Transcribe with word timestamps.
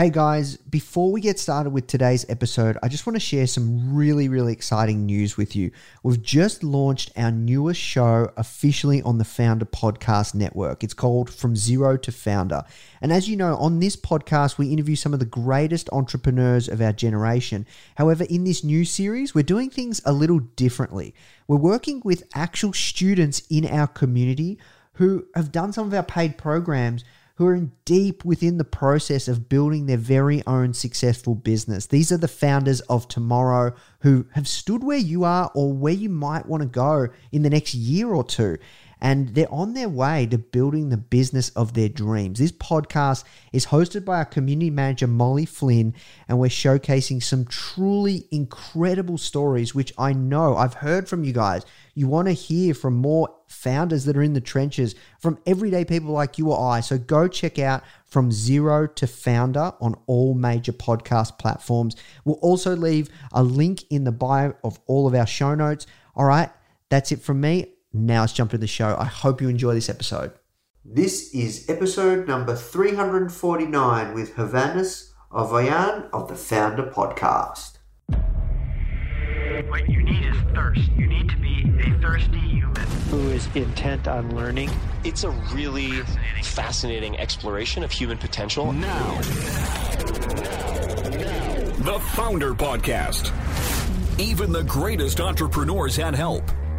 Hey 0.00 0.08
guys, 0.08 0.56
before 0.56 1.12
we 1.12 1.20
get 1.20 1.38
started 1.38 1.74
with 1.74 1.86
today's 1.86 2.24
episode, 2.30 2.78
I 2.82 2.88
just 2.88 3.06
want 3.06 3.16
to 3.16 3.20
share 3.20 3.46
some 3.46 3.94
really, 3.94 4.30
really 4.30 4.54
exciting 4.54 5.04
news 5.04 5.36
with 5.36 5.54
you. 5.54 5.72
We've 6.02 6.22
just 6.22 6.64
launched 6.64 7.10
our 7.18 7.30
newest 7.30 7.82
show 7.82 8.32
officially 8.38 9.02
on 9.02 9.18
the 9.18 9.24
Foundr 9.24 9.64
Podcast 9.64 10.34
Network. 10.34 10.82
It's 10.82 10.94
called 10.94 11.28
From 11.28 11.54
Zero 11.54 11.98
to 11.98 12.10
Founder. 12.10 12.62
And 13.02 13.12
as 13.12 13.28
you 13.28 13.36
know, 13.36 13.56
on 13.56 13.78
this 13.78 13.94
podcast, 13.94 14.56
we 14.56 14.72
interview 14.72 14.96
some 14.96 15.12
of 15.12 15.18
the 15.18 15.26
greatest 15.26 15.90
entrepreneurs 15.92 16.66
of 16.66 16.80
our 16.80 16.94
generation. 16.94 17.66
However, 17.96 18.24
in 18.24 18.44
this 18.44 18.64
new 18.64 18.86
series, 18.86 19.34
we're 19.34 19.42
doing 19.42 19.68
things 19.68 20.00
a 20.06 20.14
little 20.14 20.38
differently. 20.38 21.14
We're 21.46 21.58
working 21.58 22.00
with 22.06 22.24
actual 22.34 22.72
students 22.72 23.42
in 23.50 23.66
our 23.66 23.86
community 23.86 24.58
who 24.94 25.26
have 25.34 25.52
done 25.52 25.74
some 25.74 25.86
of 25.86 25.92
our 25.92 26.02
paid 26.02 26.38
programs 26.38 27.04
who 27.40 27.46
are 27.46 27.54
in 27.54 27.72
deep 27.86 28.22
within 28.22 28.58
the 28.58 28.64
process 28.64 29.26
of 29.26 29.48
building 29.48 29.86
their 29.86 29.96
very 29.96 30.46
own 30.46 30.74
successful 30.74 31.34
business. 31.34 31.86
These 31.86 32.12
are 32.12 32.18
the 32.18 32.28
founders 32.28 32.82
of 32.82 33.08
tomorrow 33.08 33.74
who 34.00 34.26
have 34.32 34.46
stood 34.46 34.84
where 34.84 34.98
you 34.98 35.24
are 35.24 35.50
or 35.54 35.72
where 35.72 35.94
you 35.94 36.10
might 36.10 36.44
want 36.44 36.62
to 36.62 36.68
go 36.68 37.08
in 37.32 37.40
the 37.40 37.48
next 37.48 37.72
year 37.72 38.12
or 38.12 38.24
two 38.24 38.58
and 39.00 39.30
they're 39.30 39.52
on 39.52 39.74
their 39.74 39.88
way 39.88 40.26
to 40.26 40.38
building 40.38 40.88
the 40.88 40.96
business 40.96 41.48
of 41.50 41.74
their 41.74 41.88
dreams. 41.88 42.38
This 42.38 42.52
podcast 42.52 43.24
is 43.52 43.66
hosted 43.66 44.04
by 44.04 44.18
our 44.18 44.24
community 44.24 44.70
manager, 44.70 45.06
Molly 45.06 45.46
Flynn, 45.46 45.94
and 46.28 46.38
we're 46.38 46.48
showcasing 46.48 47.22
some 47.22 47.44
truly 47.44 48.26
incredible 48.30 49.18
stories, 49.18 49.74
which 49.74 49.92
I 49.98 50.12
know 50.12 50.56
I've 50.56 50.74
heard 50.74 51.08
from 51.08 51.24
you 51.24 51.32
guys. 51.32 51.64
You 51.94 52.08
want 52.08 52.28
to 52.28 52.32
hear 52.32 52.74
from 52.74 52.94
more 52.94 53.34
founders 53.46 54.04
that 54.04 54.16
are 54.16 54.22
in 54.22 54.32
the 54.32 54.40
trenches, 54.40 54.94
from 55.18 55.38
everyday 55.46 55.84
people 55.84 56.12
like 56.12 56.38
you 56.38 56.50
or 56.50 56.72
I. 56.72 56.80
So 56.80 56.98
go 56.98 57.26
check 57.26 57.58
out 57.58 57.82
From 58.06 58.30
Zero 58.30 58.86
to 58.86 59.06
Founder 59.06 59.72
on 59.80 59.96
all 60.06 60.34
major 60.34 60.72
podcast 60.72 61.38
platforms. 61.38 61.96
We'll 62.24 62.36
also 62.36 62.76
leave 62.76 63.08
a 63.32 63.42
link 63.42 63.84
in 63.90 64.04
the 64.04 64.12
bio 64.12 64.54
of 64.62 64.78
all 64.86 65.06
of 65.06 65.14
our 65.14 65.26
show 65.26 65.54
notes. 65.54 65.86
All 66.14 66.24
right, 66.24 66.50
that's 66.90 67.12
it 67.12 67.22
from 67.22 67.40
me. 67.40 67.74
Now 67.92 68.20
let's 68.20 68.32
jump 68.32 68.52
into 68.52 68.60
the 68.60 68.66
show. 68.66 68.96
I 68.98 69.04
hope 69.04 69.40
you 69.40 69.48
enjoy 69.48 69.74
this 69.74 69.88
episode. 69.88 70.32
This 70.84 71.34
is 71.34 71.68
episode 71.68 72.26
number 72.28 72.54
349 72.54 74.14
with 74.14 74.34
Hovhannes 74.36 75.10
Avoyan 75.32 76.08
of 76.12 76.28
the 76.28 76.34
Foundr 76.34 76.92
Podcast. 76.92 77.78
What 79.68 79.88
you 79.88 80.02
need 80.02 80.24
is 80.24 80.36
thirst. 80.54 80.88
You 80.96 81.06
need 81.06 81.28
to 81.30 81.36
be 81.36 81.64
a 81.80 81.98
thirsty 82.00 82.38
human. 82.38 82.86
who 83.10 83.28
is 83.30 83.48
intent 83.56 84.06
on 84.08 84.34
learning. 84.36 84.70
It's 85.04 85.24
a 85.24 85.30
really 85.52 86.00
fascinating 86.42 87.18
exploration 87.18 87.82
of 87.82 87.90
human 87.90 88.18
potential. 88.18 88.72
Now. 88.72 89.20
The 91.80 91.98
Foundr 92.14 92.56
Podcast. 92.56 93.32
Even 94.20 94.52
the 94.52 94.62
greatest 94.64 95.20
entrepreneurs 95.20 95.96
had 95.96 96.14
help. 96.14 96.44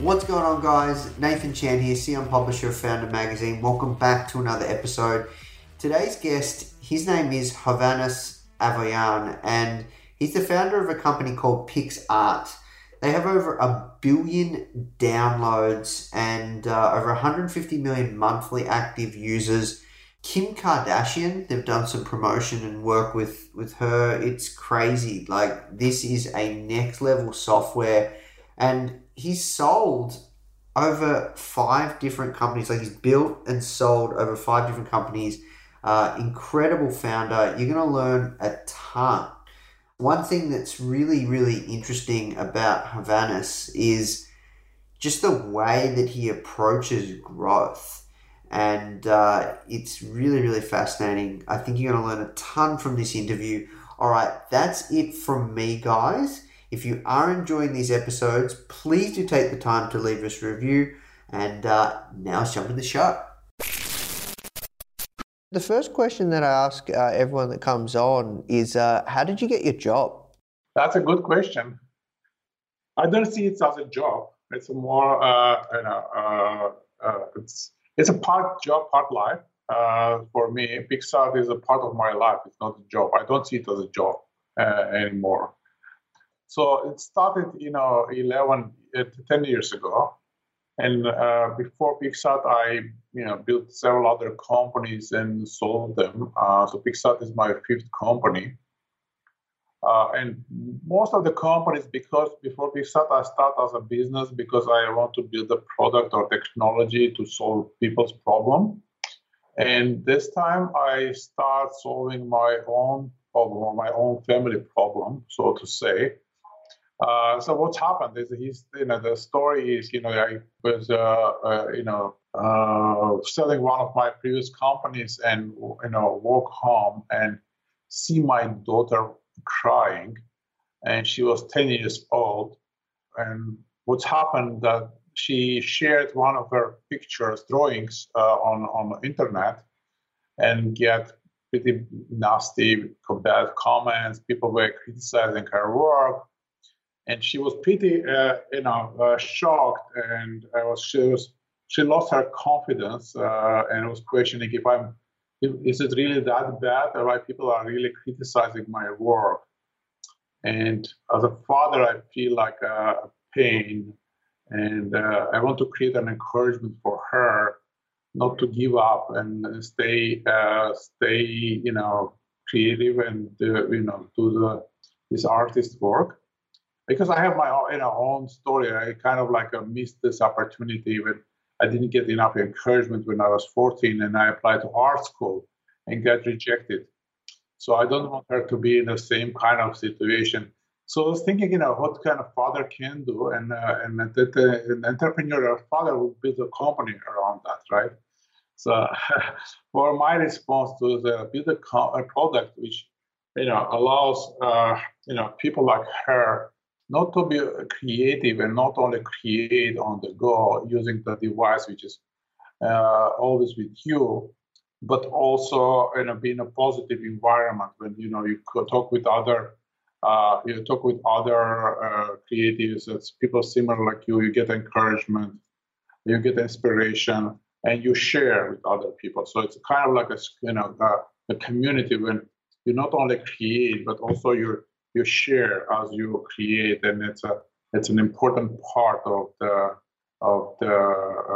What's 0.00 0.24
going 0.26 0.44
on, 0.44 0.60
guys? 0.60 1.18
Nathan 1.18 1.54
Chan 1.54 1.80
here, 1.80 1.94
CEO 1.94 2.28
publisher 2.28 2.68
of 2.68 2.74
Foundr 2.74 3.10
Magazine. 3.10 3.62
Welcome 3.62 3.94
back 3.94 4.28
to 4.28 4.40
another 4.40 4.66
episode. 4.66 5.26
Today's 5.78 6.16
guest, 6.16 6.74
his 6.82 7.06
name 7.06 7.32
is 7.32 7.54
Hovhannes 7.54 8.42
Avoyan, 8.60 9.38
and 9.42 9.86
he's 10.16 10.34
the 10.34 10.42
founder 10.42 10.84
of 10.84 10.90
a 10.90 11.00
company 11.00 11.34
called 11.34 11.70
PicsArt. 11.70 12.54
They 13.00 13.10
have 13.10 13.24
over 13.24 13.56
a 13.56 13.90
billion 14.02 14.92
downloads 14.98 16.10
and 16.14 16.66
uh, 16.66 16.92
over 16.94 17.06
150 17.06 17.78
million 17.78 18.18
monthly 18.18 18.66
active 18.66 19.16
users. 19.16 19.82
Kim 20.20 20.54
Kardashian, 20.54 21.48
they've 21.48 21.64
done 21.64 21.86
some 21.86 22.04
promotion 22.04 22.66
and 22.66 22.82
work 22.82 23.14
with, 23.14 23.48
with 23.54 23.72
her. 23.76 24.20
It's 24.20 24.54
crazy. 24.54 25.24
Like, 25.26 25.78
this 25.78 26.04
is 26.04 26.30
a 26.34 26.54
next 26.54 27.00
level 27.00 27.32
software. 27.32 28.14
And 28.58 29.00
he's 29.16 29.44
sold 29.44 30.16
over 30.76 31.32
five 31.34 31.98
different 31.98 32.36
companies. 32.36 32.70
Like, 32.70 32.80
he's 32.80 32.90
built 32.90 33.48
and 33.48 33.64
sold 33.64 34.12
over 34.12 34.36
five 34.36 34.68
different 34.68 34.90
companies. 34.90 35.40
Uh, 35.82 36.16
incredible 36.18 36.90
founder. 36.90 37.56
You're 37.58 37.72
going 37.72 37.88
to 37.88 37.94
learn 37.94 38.36
a 38.40 38.56
ton. 38.66 39.30
One 39.98 40.24
thing 40.24 40.50
that's 40.50 40.78
really, 40.78 41.24
really 41.26 41.60
interesting 41.60 42.36
about 42.36 42.84
Hovhannes 42.84 43.70
is 43.74 44.28
just 44.98 45.22
the 45.22 45.30
way 45.30 45.92
that 45.96 46.10
he 46.10 46.28
approaches 46.28 47.18
growth. 47.22 48.04
And 48.50 49.06
uh, 49.06 49.54
it's 49.68 50.02
really, 50.02 50.42
really 50.42 50.60
fascinating. 50.60 51.44
I 51.48 51.58
think 51.58 51.78
you're 51.78 51.92
going 51.92 52.02
to 52.02 52.08
learn 52.08 52.30
a 52.30 52.32
ton 52.34 52.78
from 52.78 52.96
this 52.96 53.14
interview. 53.14 53.66
All 53.98 54.10
right, 54.10 54.32
that's 54.50 54.90
it 54.92 55.14
from 55.14 55.54
me, 55.54 55.80
guys. 55.80 56.42
If 56.70 56.84
you 56.84 57.00
are 57.06 57.32
enjoying 57.32 57.72
these 57.72 57.92
episodes, 57.92 58.54
please 58.68 59.14
do 59.14 59.26
take 59.26 59.50
the 59.52 59.56
time 59.56 59.90
to 59.92 59.98
leave 59.98 60.24
us 60.24 60.42
a 60.42 60.52
review. 60.52 60.96
And 61.30 61.64
uh, 61.64 62.02
now 62.16 62.40
let's 62.40 62.54
jump 62.54 62.68
into 62.68 62.80
the 62.80 62.86
show. 62.86 63.22
The 65.52 65.60
first 65.60 65.92
question 65.92 66.30
that 66.30 66.42
I 66.42 66.66
ask 66.66 66.90
uh, 66.90 67.10
everyone 67.14 67.50
that 67.50 67.60
comes 67.60 67.94
on 67.94 68.44
is 68.48 68.74
uh, 68.74 69.04
How 69.06 69.22
did 69.22 69.40
you 69.40 69.48
get 69.48 69.64
your 69.64 69.74
job? 69.74 70.26
That's 70.74 70.96
a 70.96 71.00
good 71.00 71.22
question. 71.22 71.78
I 72.96 73.06
don't 73.06 73.26
see 73.26 73.46
it 73.46 73.62
as 73.62 73.76
a 73.76 73.84
job. 73.84 74.30
It's 74.50 74.68
a 74.68 74.74
more, 74.74 75.22
uh, 75.22 75.62
you 75.72 75.82
know, 75.82 76.04
uh, 76.16 76.70
uh, 77.06 77.18
it's 77.36 77.72
it's 77.96 78.08
a 78.08 78.14
part 78.14 78.60
job, 78.62 78.90
part 78.90 79.12
life. 79.12 79.40
Uh, 79.68 80.20
for 80.32 80.50
me, 80.50 80.80
PicsArt 80.90 81.36
is 81.38 81.48
a 81.48 81.56
part 81.56 81.82
of 81.82 81.94
my 81.94 82.12
life. 82.12 82.38
It's 82.46 82.56
not 82.60 82.78
a 82.78 82.88
job. 82.90 83.10
I 83.18 83.24
don't 83.24 83.46
see 83.46 83.56
it 83.56 83.68
as 83.68 83.78
a 83.78 83.88
job 83.88 84.16
uh, 84.60 84.62
anymore. 84.94 85.54
So 86.46 86.90
it 86.90 87.00
started, 87.00 87.52
you 87.58 87.70
know, 87.70 88.06
11, 88.12 88.72
uh, 88.96 89.04
10 89.28 89.44
years 89.44 89.72
ago. 89.72 90.16
And 90.78 91.06
uh, 91.06 91.50
before 91.56 91.98
PicsArt, 92.00 92.44
I, 92.46 92.80
you 93.14 93.24
know, 93.24 93.36
built 93.36 93.72
several 93.72 94.06
other 94.14 94.36
companies 94.36 95.12
and 95.12 95.48
sold 95.48 95.96
them. 95.96 96.32
Uh, 96.36 96.66
so 96.66 96.82
PicsArt 96.86 97.22
is 97.22 97.34
my 97.34 97.54
fifth 97.66 97.88
company. 97.98 98.54
Uh, 99.82 100.08
and 100.14 100.44
most 100.86 101.14
of 101.14 101.24
the 101.24 101.32
companies, 101.32 101.86
because 101.86 102.28
before 102.42 102.72
PicsArt, 102.72 103.10
I 103.10 103.22
start 103.22 103.54
as 103.62 103.72
a 103.74 103.80
business 103.80 104.30
because 104.30 104.66
I 104.66 104.90
want 104.92 105.14
to 105.14 105.22
build 105.22 105.50
a 105.50 105.62
product 105.76 106.12
or 106.12 106.28
technology 106.28 107.12
to 107.12 107.24
solve 107.24 107.70
people's 107.80 108.12
problem. 108.12 108.82
And 109.58 110.04
this 110.04 110.30
time 110.30 110.70
I 110.76 111.12
start 111.12 111.70
solving 111.80 112.28
my 112.28 112.58
own 112.66 113.10
problem 113.32 113.76
my 113.76 113.90
own 113.90 114.22
family 114.22 114.60
problem, 114.74 115.24
so 115.28 115.54
to 115.54 115.66
say. 115.66 116.14
Uh, 117.00 117.38
so 117.40 117.54
what's 117.54 117.78
happened 117.78 118.16
is 118.16 118.32
he's, 118.38 118.64
you 118.74 118.86
know, 118.86 118.98
the 118.98 119.16
story 119.16 119.76
is, 119.76 119.92
you 119.92 120.00
know, 120.00 120.10
I 120.10 120.38
was, 120.64 120.88
uh, 120.88 120.94
uh, 121.44 121.66
you 121.74 121.84
know, 121.84 122.16
uh, 122.34 123.22
selling 123.24 123.60
one 123.60 123.80
of 123.80 123.94
my 123.94 124.10
previous 124.10 124.50
companies 124.54 125.18
and, 125.18 125.52
you 125.58 125.90
know, 125.90 126.20
walk 126.22 126.50
home 126.50 127.02
and 127.10 127.38
see 127.88 128.20
my 128.20 128.46
daughter 128.46 129.10
crying 129.44 130.16
and 130.84 131.06
she 131.06 131.22
was 131.22 131.46
10 131.48 131.68
years 131.68 132.06
old. 132.12 132.56
And 133.18 133.58
what's 133.84 134.04
happened 134.04 134.62
that 134.62 134.90
she 135.14 135.60
shared 135.60 136.14
one 136.14 136.36
of 136.36 136.48
her 136.50 136.78
pictures, 136.90 137.44
drawings 137.48 138.08
uh, 138.14 138.36
on, 138.36 138.62
on 138.64 138.90
the 138.90 139.06
internet 139.06 139.62
and 140.38 140.74
get 140.74 141.12
pretty 141.50 141.84
nasty, 142.10 142.90
bad 143.22 143.48
comments. 143.56 144.20
People 144.20 144.52
were 144.52 144.72
criticizing 144.84 145.46
her 145.52 145.76
work 145.76 146.24
and 147.06 147.22
she 147.22 147.38
was 147.38 147.54
pretty, 147.62 148.04
uh, 148.04 148.36
you 148.52 148.62
know, 148.62 148.92
uh, 149.00 149.16
shocked, 149.18 149.92
and 149.96 150.44
I 150.54 150.64
was 150.64 150.82
she 150.84 150.98
was 150.98 151.32
she 151.68 151.82
lost 151.82 152.12
her 152.12 152.30
confidence 152.34 153.14
uh, 153.16 153.62
and 153.70 153.88
was 153.88 154.02
questioning 154.08 154.50
if 154.52 154.66
I'm, 154.66 154.94
is 155.42 155.80
it 155.80 155.94
really 155.96 156.20
that 156.20 156.60
bad, 156.60 156.90
or 156.94 157.06
why 157.06 157.18
people 157.18 157.50
are 157.50 157.66
really 157.66 157.90
criticizing 158.02 158.66
my 158.68 158.90
work? 158.98 159.40
And 160.44 160.88
as 161.14 161.24
a 161.24 161.36
father, 161.46 161.82
I 161.82 162.00
feel 162.14 162.34
like 162.34 162.60
a 162.62 163.10
pain, 163.34 163.92
and 164.50 164.94
uh, 164.94 165.26
I 165.32 165.40
want 165.40 165.58
to 165.58 165.66
create 165.66 165.96
an 165.96 166.08
encouragement 166.08 166.76
for 166.82 167.00
her 167.10 167.56
not 168.14 168.38
to 168.38 168.46
give 168.46 168.76
up 168.76 169.08
and 169.10 169.62
stay, 169.62 170.22
uh, 170.26 170.72
stay, 170.72 171.22
you 171.62 171.72
know, 171.72 172.14
creative 172.48 172.98
and 172.98 173.30
uh, 173.42 173.66
you 173.68 173.82
know 173.82 174.06
do 174.16 174.30
the 174.30 174.64
this 175.10 175.24
artist 175.24 175.80
work 175.80 176.20
because 176.86 177.10
I 177.10 177.20
have 177.20 177.36
my 177.36 177.50
own, 177.50 177.72
you 177.72 177.78
know, 177.78 177.94
own 177.96 178.28
story. 178.28 178.74
I 178.74 178.92
kind 178.94 179.18
of 179.18 179.30
like 179.30 179.54
uh, 179.54 179.62
missed 179.62 179.96
this 180.02 180.20
opportunity 180.20 181.00
when 181.00 181.20
I 181.60 181.66
didn't 181.66 181.90
get 181.90 182.08
enough 182.10 182.36
encouragement 182.36 183.06
when 183.06 183.20
I 183.20 183.28
was 183.28 183.46
14 183.54 184.02
and 184.02 184.16
I 184.16 184.28
applied 184.28 184.62
to 184.62 184.70
art 184.70 185.04
school 185.04 185.46
and 185.86 186.04
got 186.04 186.26
rejected. 186.26 186.86
So 187.58 187.74
I 187.74 187.86
don't 187.86 188.10
want 188.10 188.26
her 188.28 188.46
to 188.46 188.56
be 188.56 188.78
in 188.78 188.86
the 188.86 188.98
same 188.98 189.32
kind 189.34 189.60
of 189.60 189.76
situation. 189.76 190.52
So 190.86 191.04
I 191.04 191.08
was 191.08 191.22
thinking, 191.22 191.50
you 191.50 191.58
know, 191.58 191.72
what 191.72 192.02
kind 192.04 192.20
of 192.20 192.32
father 192.34 192.64
can 192.64 193.02
do, 193.04 193.30
and 193.30 193.52
uh, 193.52 193.78
and 193.82 193.98
that 193.98 194.36
uh, 194.36 194.72
an 194.72 194.82
entrepreneurial 194.82 195.58
father 195.68 195.98
would 195.98 196.20
build 196.20 196.38
a 196.38 196.48
company 196.56 196.94
around 197.08 197.40
that, 197.44 197.60
right? 197.72 197.90
So 198.54 198.86
for 199.72 199.96
my 199.96 200.14
response 200.14 200.70
to 200.80 201.00
the 201.00 201.28
build 201.32 201.48
a, 201.48 201.56
co- 201.56 201.90
a 201.90 202.04
product 202.04 202.56
which 202.56 202.88
you 203.36 203.46
know 203.46 203.66
allows 203.72 204.32
uh, 204.40 204.78
you 205.06 205.14
know 205.14 205.34
people 205.38 205.64
like 205.64 205.84
her 206.06 206.50
not 206.88 207.12
to 207.12 207.26
be 207.26 207.40
creative 207.70 208.40
and 208.40 208.54
not 208.54 208.74
only 208.76 209.00
create 209.00 209.78
on 209.78 210.00
the 210.02 210.12
go 210.14 210.66
using 210.68 211.02
the 211.04 211.16
device 211.16 211.66
which 211.68 211.84
is 211.84 211.98
uh, 212.64 213.08
always 213.18 213.54
with 213.56 213.74
you 213.84 214.32
but 214.82 215.04
also 215.06 215.90
you 215.96 216.04
know 216.04 216.14
be 216.14 216.30
in 216.30 216.40
a 216.40 216.46
positive 216.46 217.00
environment 217.00 217.70
when 217.78 217.94
you 217.98 218.08
know 218.08 218.24
you 218.24 218.38
talk 218.70 218.92
with 218.92 219.06
other 219.06 219.54
uh, 220.02 220.40
you 220.46 220.62
talk 220.64 220.84
with 220.84 221.00
other 221.04 221.84
uh, 221.84 222.10
creatives 222.30 222.88
people 223.20 223.42
similar 223.42 223.84
like 223.84 224.06
you 224.06 224.20
you 224.20 224.32
get 224.32 224.50
encouragement 224.50 225.32
you 226.06 226.18
get 226.18 226.38
inspiration 226.38 227.38
and 227.66 227.84
you 227.84 227.94
share 227.94 228.50
with 228.50 228.64
other 228.64 228.92
people. 229.02 229.26
So 229.26 229.40
it's 229.40 229.58
kind 229.68 229.88
of 229.88 229.94
like 229.94 230.10
a 230.10 230.18
you 230.42 230.52
know 230.52 230.74
a, 230.80 231.32
a 231.32 231.36
community 231.36 231.96
when 231.96 232.22
you 232.64 232.72
not 232.72 232.94
only 232.94 233.18
create 233.18 233.84
but 233.84 233.98
also 233.98 234.32
you're 234.32 234.64
you 234.96 235.04
share 235.04 235.70
as 235.78 235.88
you 235.92 236.24
create, 236.34 236.80
and 236.84 237.02
it's 237.02 237.22
a 237.24 237.34
it's 237.74 237.90
an 237.90 237.98
important 237.98 238.50
part 238.74 239.02
of 239.04 239.24
the 239.40 239.76
of 240.22 240.42
the 240.60 240.76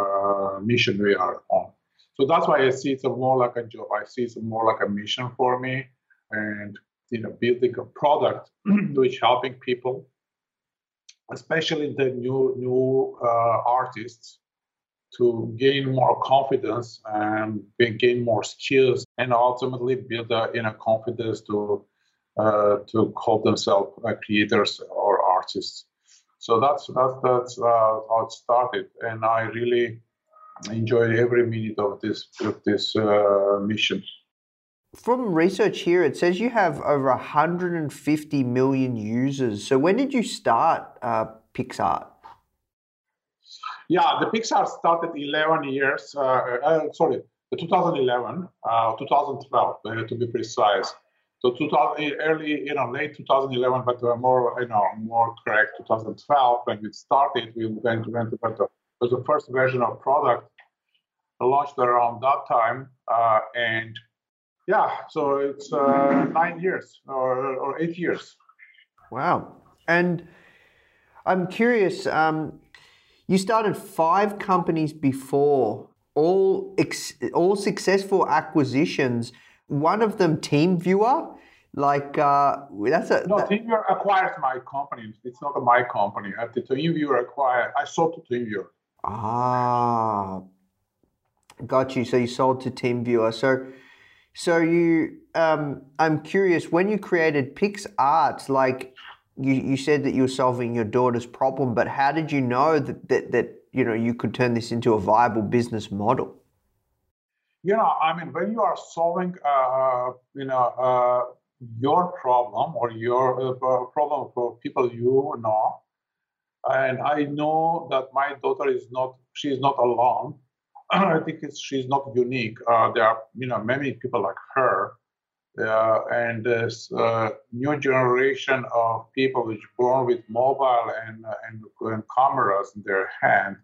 uh, 0.01 0.61
mission 0.61 1.03
we 1.03 1.15
are 1.15 1.43
on. 1.51 1.71
So 2.15 2.27
that's 2.27 2.49
why 2.49 2.59
I 2.67 2.71
see 2.71 2.93
it's 2.93 3.05
more 3.05 3.37
like 3.37 3.57
a 3.57 3.65
job. 3.65 3.87
I 4.01 4.05
see 4.07 4.23
it's 4.23 4.37
more 4.37 4.65
like 4.71 4.81
a 4.87 4.89
mission 4.89 5.31
for 5.37 5.61
me, 5.61 5.87
and 6.31 6.79
you 7.11 7.21
know, 7.21 7.37
building 7.41 7.75
a 7.79 7.85
product 7.85 8.51
which 9.01 9.19
helping 9.21 9.55
people, 9.55 10.09
especially 11.33 11.95
the 12.01 12.09
new 12.25 12.55
new 12.65 13.19
uh, 13.23 13.59
artists, 13.81 14.39
to 15.17 15.55
gain 15.59 15.95
more 15.95 16.19
confidence 16.23 17.01
and 17.05 17.63
gain 18.05 18.25
more 18.25 18.45
skills, 18.55 19.05
and 19.19 19.33
ultimately 19.33 19.97
build 19.97 20.31
a 20.31 20.51
know 20.63 20.77
confidence 20.91 21.43
to 21.43 21.85
uh, 22.39 22.79
to 22.87 23.11
call 23.17 23.43
themselves 23.43 23.93
uh, 24.05 24.15
creators 24.25 24.81
or 24.91 25.21
artists. 25.23 25.87
So 26.39 26.61
that's 26.61 26.87
that's 26.95 27.15
that's 27.23 27.59
uh, 27.59 27.65
how 27.65 28.27
it 28.27 28.33
started, 28.33 28.87
and 29.03 29.25
I 29.25 29.43
really 29.43 30.01
enjoyed 30.71 31.17
every 31.17 31.47
minute 31.47 31.79
of 31.79 32.01
this 32.01 32.29
of 32.41 32.63
this 32.65 32.95
mission. 33.63 34.03
From 34.97 35.35
research 35.35 35.81
here, 35.81 36.03
it 36.03 36.17
says 36.17 36.41
you 36.41 36.51
have 36.51 36.81
over 36.81 37.11
150 37.11 38.45
million 38.45 38.97
users. 38.97 39.67
So 39.67 39.79
when 39.79 39.97
did 39.97 40.13
you 40.13 40.23
start 40.23 40.99
uh, 41.03 41.27
PicsArt? 41.55 42.07
Yeah, 43.89 44.19
the 44.21 44.27
PicsArt 44.27 44.69
started 44.69 45.11
11 45.15 45.65
years. 45.65 46.15
Uh, 46.17 46.21
uh, 46.21 46.93
sorry, 46.93 47.23
2011, 47.59 48.49
2012 48.99 49.77
to 50.09 50.15
be 50.15 50.27
precise. 50.27 50.95
So 51.41 51.53
2000, 51.53 52.21
early, 52.21 52.67
you 52.67 52.75
know, 52.75 52.91
late 52.91 53.17
2011, 53.17 53.83
but 53.87 54.03
uh, 54.03 54.15
more, 54.17 54.55
you 54.61 54.69
know, 54.69 54.85
more 54.99 55.35
correct, 55.47 55.73
2012 55.79 56.61
when 56.65 56.81
we 56.83 56.93
started. 56.93 57.53
We 57.57 57.67
went 57.67 58.05
to 58.05 58.11
went 58.11 58.39
but 58.43 58.59
was 59.01 59.11
the 59.11 59.25
first 59.27 59.51
version 59.51 59.83
of 59.83 60.01
product 60.01 60.51
launched 61.41 61.79
around 61.79 62.21
that 62.21 62.47
time, 62.47 62.89
uh, 63.11 63.41
and 63.55 63.99
yeah, 64.69 64.91
so 65.09 65.39
it's 65.39 65.73
uh, 65.73 66.27
nine 66.33 66.61
years 66.61 67.01
or, 67.07 67.57
or, 67.57 67.81
eight 67.81 67.97
years. 67.97 68.37
Wow, 69.11 69.57
and 69.89 70.29
I'm 71.25 71.47
curious. 71.47 72.07
Um, 72.07 72.61
you 73.27 73.39
started 73.39 73.77
five 73.77 74.39
companies 74.39 74.93
before, 74.93 75.89
all 76.15 76.75
ex- 76.77 77.15
all 77.33 77.57
successful 77.57 78.29
acquisitions 78.29 79.33
one 79.71 80.03
of 80.03 80.19
them 80.19 80.39
TeamViewer. 80.39 81.37
Like 81.75 82.19
uh, 82.19 82.57
that's 82.87 83.11
a 83.11 83.27
no. 83.29 83.39
That, 83.39 83.49
TeamViewer 83.49 83.85
acquires 83.89 84.33
my 84.41 84.59
company. 84.69 85.15
It's 85.23 85.41
not 85.41 85.53
my 85.63 85.85
company. 85.85 86.33
At 86.39 86.53
the 86.53 86.63
TeamViewer 86.63 87.21
acquired, 87.21 87.73
I 87.79 87.85
sold 87.85 88.15
to 88.15 88.35
TeamViewer. 88.35 88.67
Ah, 89.05 90.41
got 91.65 91.95
you. 91.95 92.05
So 92.05 92.17
you 92.17 92.27
sold 92.27 92.61
to 92.63 92.73
TeamViewer. 92.73 93.33
So, 93.33 93.67
so 94.35 94.59
you. 94.59 95.19
Um, 95.37 95.83
I'm 96.01 96.23
curious. 96.23 96.73
When 96.73 96.89
you 96.89 96.99
created 96.99 97.55
Pix 97.55 97.87
Arts, 97.99 98.49
like 98.49 98.97
you, 99.37 99.55
you 99.55 99.77
said 99.77 100.03
that 100.03 100.13
you 100.13 100.23
were 100.23 100.29
solving 100.29 100.75
your 100.75 100.85
daughter's 100.85 101.25
problem, 101.25 101.73
but 101.73 101.87
how 101.87 102.11
did 102.11 102.33
you 102.33 102.41
know 102.41 102.81
that, 102.81 103.09
that 103.09 103.31
that 103.31 103.63
you 103.71 103.85
know 103.85 103.95
you 103.95 104.15
could 104.15 104.35
turn 104.35 104.55
this 104.55 104.73
into 104.73 104.95
a 104.95 104.99
viable 104.99 105.43
business 105.43 105.93
model? 105.93 106.40
You 107.63 107.77
know, 107.77 107.93
I 108.03 108.17
mean, 108.17 108.33
when 108.33 108.53
you 108.53 108.63
are 108.63 108.77
solving, 108.77 109.35
uh, 109.45 110.11
you 110.35 110.45
know, 110.45 110.75
uh, 110.79 111.35
your 111.79 112.13
problem 112.13 112.75
or 112.75 112.91
your 112.91 113.51
uh, 113.53 113.85
problem 113.87 114.31
for 114.35 114.57
people 114.63 114.91
you 114.93 115.35
know, 115.41 115.81
and 116.69 117.01
I 117.01 117.25
know 117.25 117.89
that 117.91 118.09
my 118.13 118.35
daughter 118.43 118.69
is 118.69 118.87
not, 118.91 119.17
she 119.35 119.49
is 119.49 119.61
not 119.61 119.79
alone. 119.79 120.35
I 120.93 121.21
think 121.21 121.41
she's 121.57 121.87
not 121.87 122.11
unique. 122.15 122.59
Uh, 122.71 122.93
there 122.93 123.05
are, 123.05 123.19
you 123.37 123.47
know, 123.47 123.63
many 123.63 123.93
people 123.93 124.23
like 124.23 124.41
her. 124.55 124.93
Uh, 125.59 126.05
and 126.13 126.45
this 126.45 126.91
uh, 126.93 127.31
new 127.53 127.79
generation 127.79 128.65
of 128.75 129.13
people 129.13 129.45
which 129.45 129.61
born 129.77 130.07
with 130.07 130.21
mobile 130.29 130.93
and, 131.07 131.25
and, 131.49 131.65
and 131.81 132.03
cameras 132.17 132.73
in 132.77 132.83
their 132.87 133.11
hand, 133.21 133.57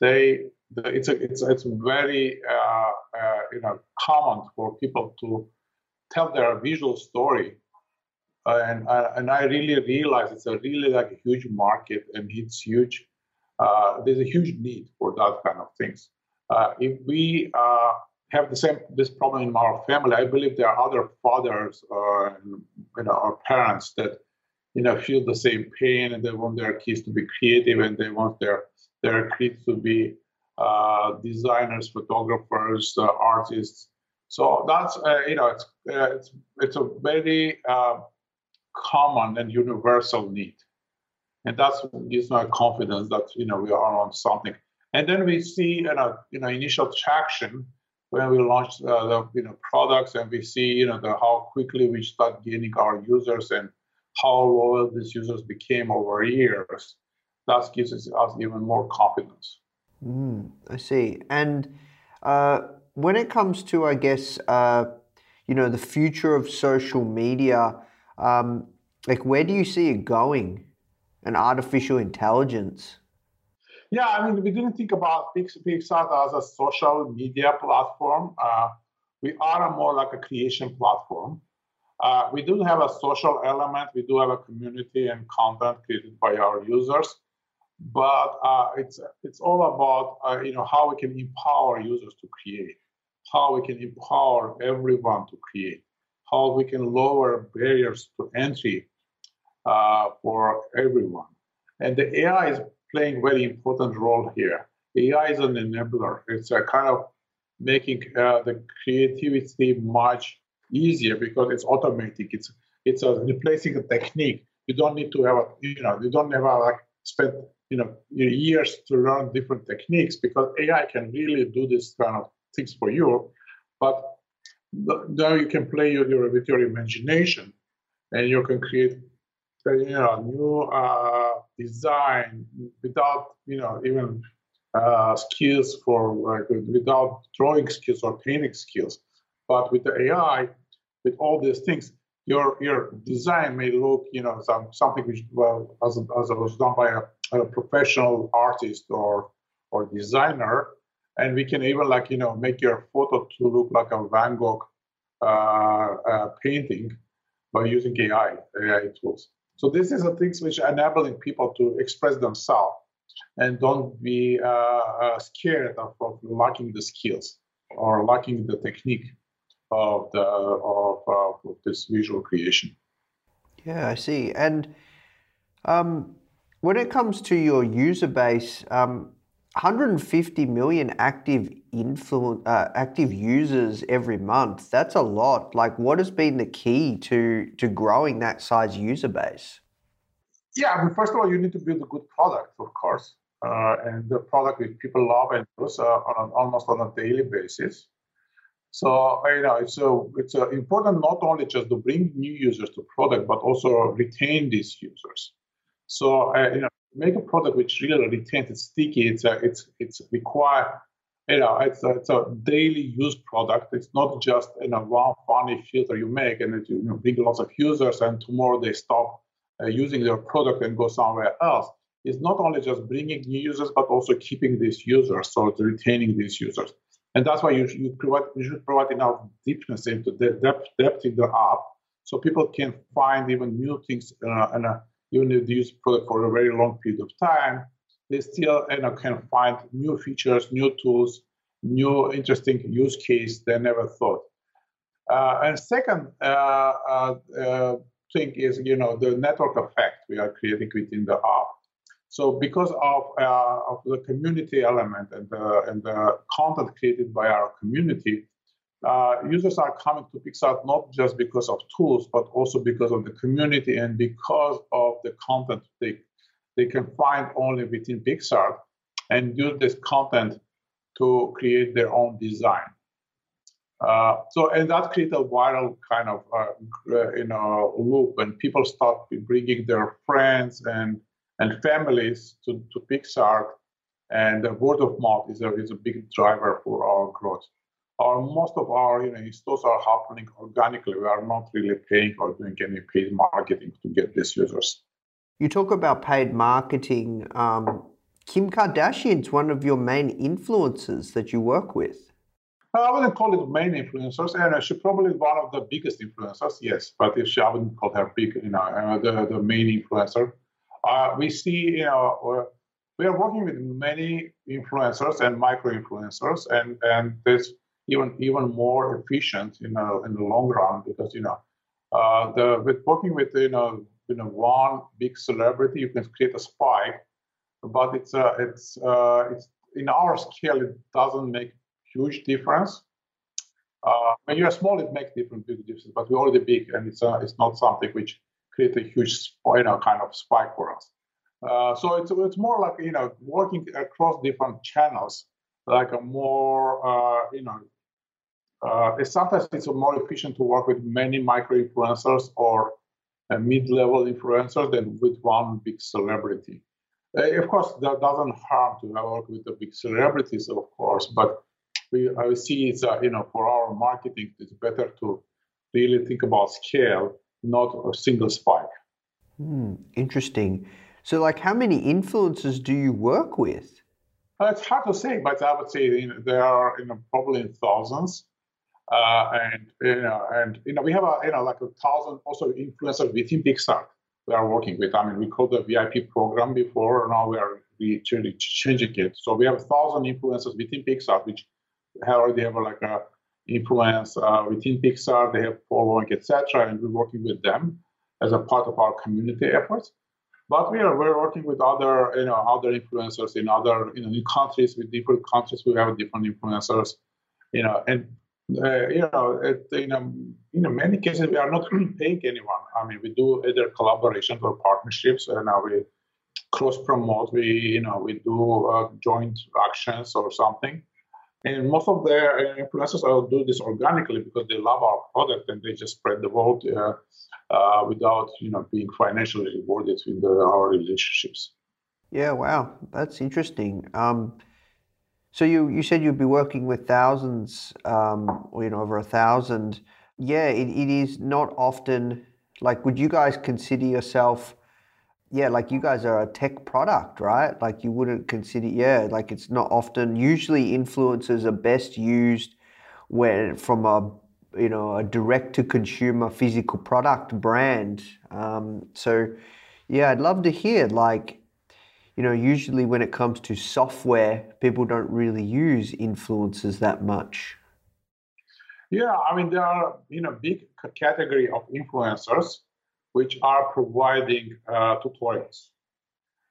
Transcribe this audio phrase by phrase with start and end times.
[0.00, 0.40] they
[0.76, 2.90] it's a, it's it's very uh,
[3.20, 5.48] uh, you know common for people to
[6.10, 7.56] tell their visual story,
[8.46, 12.60] uh, and and I really realize it's a really like a huge market and it's
[12.60, 13.04] huge.
[13.58, 16.08] Uh, there's a huge need for that kind of things.
[16.50, 17.92] Uh, if we uh,
[18.30, 22.40] have the same this problem in our family, I believe there are other fathers or
[22.44, 24.18] you know or parents that
[24.74, 27.96] you know feel the same pain and they want their kids to be creative and
[27.96, 28.64] they want their
[29.02, 30.21] their kids to be uh,
[31.22, 33.88] designers, photographers, uh, artists.
[34.28, 36.30] So that's uh, you know it's it's
[36.60, 37.60] it's a very
[38.74, 40.56] common and universal need,
[41.44, 44.54] and that's gives me confidence that you know we are on something.
[44.94, 47.66] And then we see you know you know initial traction
[48.12, 51.48] when we launch uh, the you know products and we see you know the, how
[51.52, 53.70] quickly we start gaining our users and
[54.22, 56.96] how loyal these users became over years
[57.46, 59.60] that gives us even more confidence
[60.04, 61.20] Mm, I see.
[61.30, 61.78] And
[62.22, 62.60] uh,
[62.94, 64.84] when it comes to, I guess, uh,
[65.46, 67.76] you know, the future of social media,
[68.18, 68.66] um,
[69.06, 70.66] like where do you see it going?
[71.24, 72.96] And artificial intelligence.
[73.92, 78.34] Yeah, I mean, we didn't think about PicsArt as a social media platform.
[78.42, 78.70] Uh,
[79.22, 81.40] we are more like a creation platform.
[82.02, 83.90] Uh, we do have a social element.
[83.94, 87.14] We do have a community and content created by our users
[87.90, 92.28] but uh, it's it's all about uh, you know how we can empower users to
[92.28, 92.76] create,
[93.32, 95.82] how we can empower everyone to create,
[96.30, 98.88] how we can lower barriers to entry
[99.66, 101.26] uh, for everyone.
[101.80, 102.60] And the AI is
[102.94, 104.68] playing very important role here.
[104.96, 106.20] AI is an enabler.
[106.28, 107.06] It's a kind of
[107.58, 110.38] making uh, the creativity much
[110.70, 112.28] easier because it's automatic.
[112.30, 112.52] It's
[112.84, 114.44] it's a replacing a technique.
[114.66, 117.32] You don't need to have a, you know you don't have a, like spend
[117.72, 122.24] you know years to learn different techniques because AI can really do this kind of
[122.54, 123.30] things for you.
[123.80, 123.96] But
[125.22, 127.52] now you can play your, with your imagination,
[128.12, 128.98] and you can create
[129.64, 132.44] you know new uh, design
[132.82, 134.22] without you know even
[134.74, 138.98] uh, skills for like without drawing skills or painting skills.
[139.48, 140.48] But with the AI,
[141.04, 141.92] with all these things,
[142.26, 146.56] your your design may look you know some, something which well as, as it was
[146.56, 147.00] done by a,
[147.40, 149.30] a professional artist or
[149.70, 150.68] or designer,
[151.16, 154.36] and we can even like you know make your photo to look like a Van
[154.36, 154.62] Gogh
[155.22, 156.96] uh, uh, painting
[157.52, 159.28] by using AI AI tools.
[159.56, 162.76] So this is the things which are enabling people to express themselves
[163.36, 167.38] and don't be uh, uh, scared of, of, lacking the skills
[167.70, 169.06] or lacking the technique
[169.70, 172.74] of the of, of this visual creation.
[173.64, 174.32] Yeah, I see.
[174.32, 174.74] And
[175.64, 176.16] um,
[176.62, 179.10] when it comes to your user base, um,
[179.54, 184.70] 150 million active influ- uh, active users every month.
[184.70, 185.54] That's a lot.
[185.54, 189.60] Like, what has been the key to to growing that size user base?
[190.56, 193.16] Yeah, I mean, first of all, you need to build a good product, of course,
[193.44, 196.90] uh, and the product which people love and use uh, on an, almost on a
[196.94, 197.88] daily basis.
[198.70, 202.70] So you know, it's a, it's a important not only just to bring new users
[202.70, 203.70] to product, but also
[204.02, 205.32] retain these users.
[205.92, 209.08] So uh, you know, make a product which really retains it's sticky.
[209.08, 210.80] It's a, it's it's require
[211.28, 213.74] you know it's a, it's a daily use product.
[213.74, 217.16] It's not just you know one funny filter you make and it you know, bring
[217.16, 219.22] lots of users and tomorrow they stop
[219.62, 221.68] uh, using your product and go somewhere else.
[222.06, 226.40] It's not only just bringing new users but also keeping these users, so retaining these
[226.40, 226.72] users.
[227.14, 231.04] And that's why you, you provide you should provide enough deepness into the depth depth
[231.04, 231.60] in the app
[232.04, 234.78] so people can find even new things uh, and uh,
[235.12, 237.64] even if they use product for a very long period of time,
[238.10, 241.22] they still you know, can find new features, new tools,
[241.62, 244.22] new interesting use case they never thought.
[245.10, 247.76] Uh, and second uh, uh, uh,
[248.12, 251.48] thing is, you know, the network effect we are creating within the app.
[252.08, 257.28] So because of, uh, of the community element and the, and the content created by
[257.28, 258.26] our community,
[258.84, 263.04] uh, users are coming to PicsArt not just because of tools, but also because of
[263.04, 265.98] the community and because of the content they,
[266.56, 268.56] they can find only within PicsArt
[269.10, 270.40] and use this content
[270.98, 272.66] to create their own design.
[273.80, 278.64] Uh, so, and that creates a viral kind of uh, you know loop, and people
[278.64, 281.00] start bringing their friends and
[281.40, 283.46] and families to, to PicsArt,
[284.10, 287.44] and the word of mouth is a is a big driver for our growth
[287.98, 290.94] our most of our you know, installs are happening organically.
[290.98, 294.82] We are not really paying or doing any paid marketing to get these users.
[295.38, 297.26] You talk about paid marketing.
[297.34, 297.84] Um,
[298.26, 302.12] Kim Kardashian's one of your main influencers that you work with.
[302.74, 306.92] I wouldn't call it main influencers, and she's probably one of the biggest influencers, yes.
[306.98, 310.32] But if she, I wouldn't call her big, you know, uh, the, the main influencer.
[310.88, 312.54] Uh, we see, you know, uh,
[312.98, 317.52] we are working with many influencers and micro influencers, and and there's
[317.88, 321.38] even even more efficient in a, in the long run because you know
[321.92, 326.34] uh, the with working with you know you know one big celebrity you can create
[326.34, 327.04] a spike,
[327.62, 331.52] but it's uh, it's uh, it's in our scale it doesn't make
[331.92, 332.82] huge difference.
[333.84, 337.02] Uh, when you're small, it makes different big difference, but we're already big, and it's
[337.02, 338.20] uh, it's not something which
[338.54, 340.88] create a huge you know kind of spike for us.
[341.42, 345.26] Uh, so it's it's more like you know working across different channels
[345.66, 347.58] like a more uh, you know
[348.62, 352.72] uh, sometimes it's more efficient to work with many micro influencers or
[353.30, 356.62] uh, mid-level influencers than with one big celebrity.
[357.16, 361.42] Uh, of course, that doesn't harm to work with the big celebrities, of course, but
[361.90, 365.22] we I see it's uh, you know for our marketing, it's better to
[365.74, 368.74] really think about scale, not a single spike.
[369.36, 370.66] Hmm, interesting.
[371.02, 373.80] So, like, how many influencers do you work with?
[374.40, 376.98] Uh, it's hard to say, but I would say you know, there are you know,
[377.10, 378.24] probably in thousands.
[378.92, 382.20] Uh, and you know, and you know, we have a you know like a thousand
[382.24, 383.86] also influencers within PicsArt
[384.26, 384.94] we are working with.
[384.94, 387.08] I mean, we called the VIP program before.
[387.08, 387.60] Now we are
[388.40, 389.16] changing it.
[389.16, 391.44] So we have a thousand influencers within PicsArt, which
[392.06, 393.00] already have like a
[393.48, 395.32] influence uh, within PicsArt.
[395.32, 397.80] They have following, etc., and we're working with them
[398.22, 399.90] as a part of our community efforts.
[400.48, 404.22] But we are we're working with other you know other influencers in other you know
[404.32, 405.62] countries with different countries.
[405.66, 406.94] We have different influencers,
[407.52, 408.06] you know, and
[408.58, 410.12] uh, you know, it, know,
[410.52, 411.68] in many cases we are not
[411.98, 412.62] paying anyone.
[412.76, 415.82] I mean, we do either collaborations or partnerships, and now we
[416.52, 417.32] cross promote.
[417.32, 420.82] We you know we do uh, joint actions or something.
[421.44, 422.18] And most of the
[422.62, 426.28] influencers will do this organically because they love our product and they just spread the
[426.28, 426.92] word uh,
[427.52, 431.52] uh, without, you know, being financially rewarded in the, our relationships.
[432.12, 433.84] Yeah, wow, that's interesting.
[433.94, 434.34] Um,
[435.32, 439.04] so you you said you'd be working with thousands, um, or, you know, over a
[439.04, 439.80] thousand.
[440.18, 442.26] Yeah, it, it is not often.
[442.60, 444.54] Like, would you guys consider yourself?
[445.32, 447.60] yeah, like you guys are a tech product, right?
[447.60, 450.14] Like you wouldn't consider, yeah, like it's not often.
[450.14, 452.54] Usually, influencers are best used
[453.08, 454.10] when from a
[454.58, 458.04] you know a direct to consumer physical product brand.
[458.30, 459.28] Um, so,
[459.88, 461.40] yeah, I'd love to hear like
[462.16, 467.56] you know usually when it comes to software, people don't really use influencers that much.
[468.90, 472.58] Yeah, I mean there are you know big category of influencers
[473.12, 475.68] which are providing uh, tutorials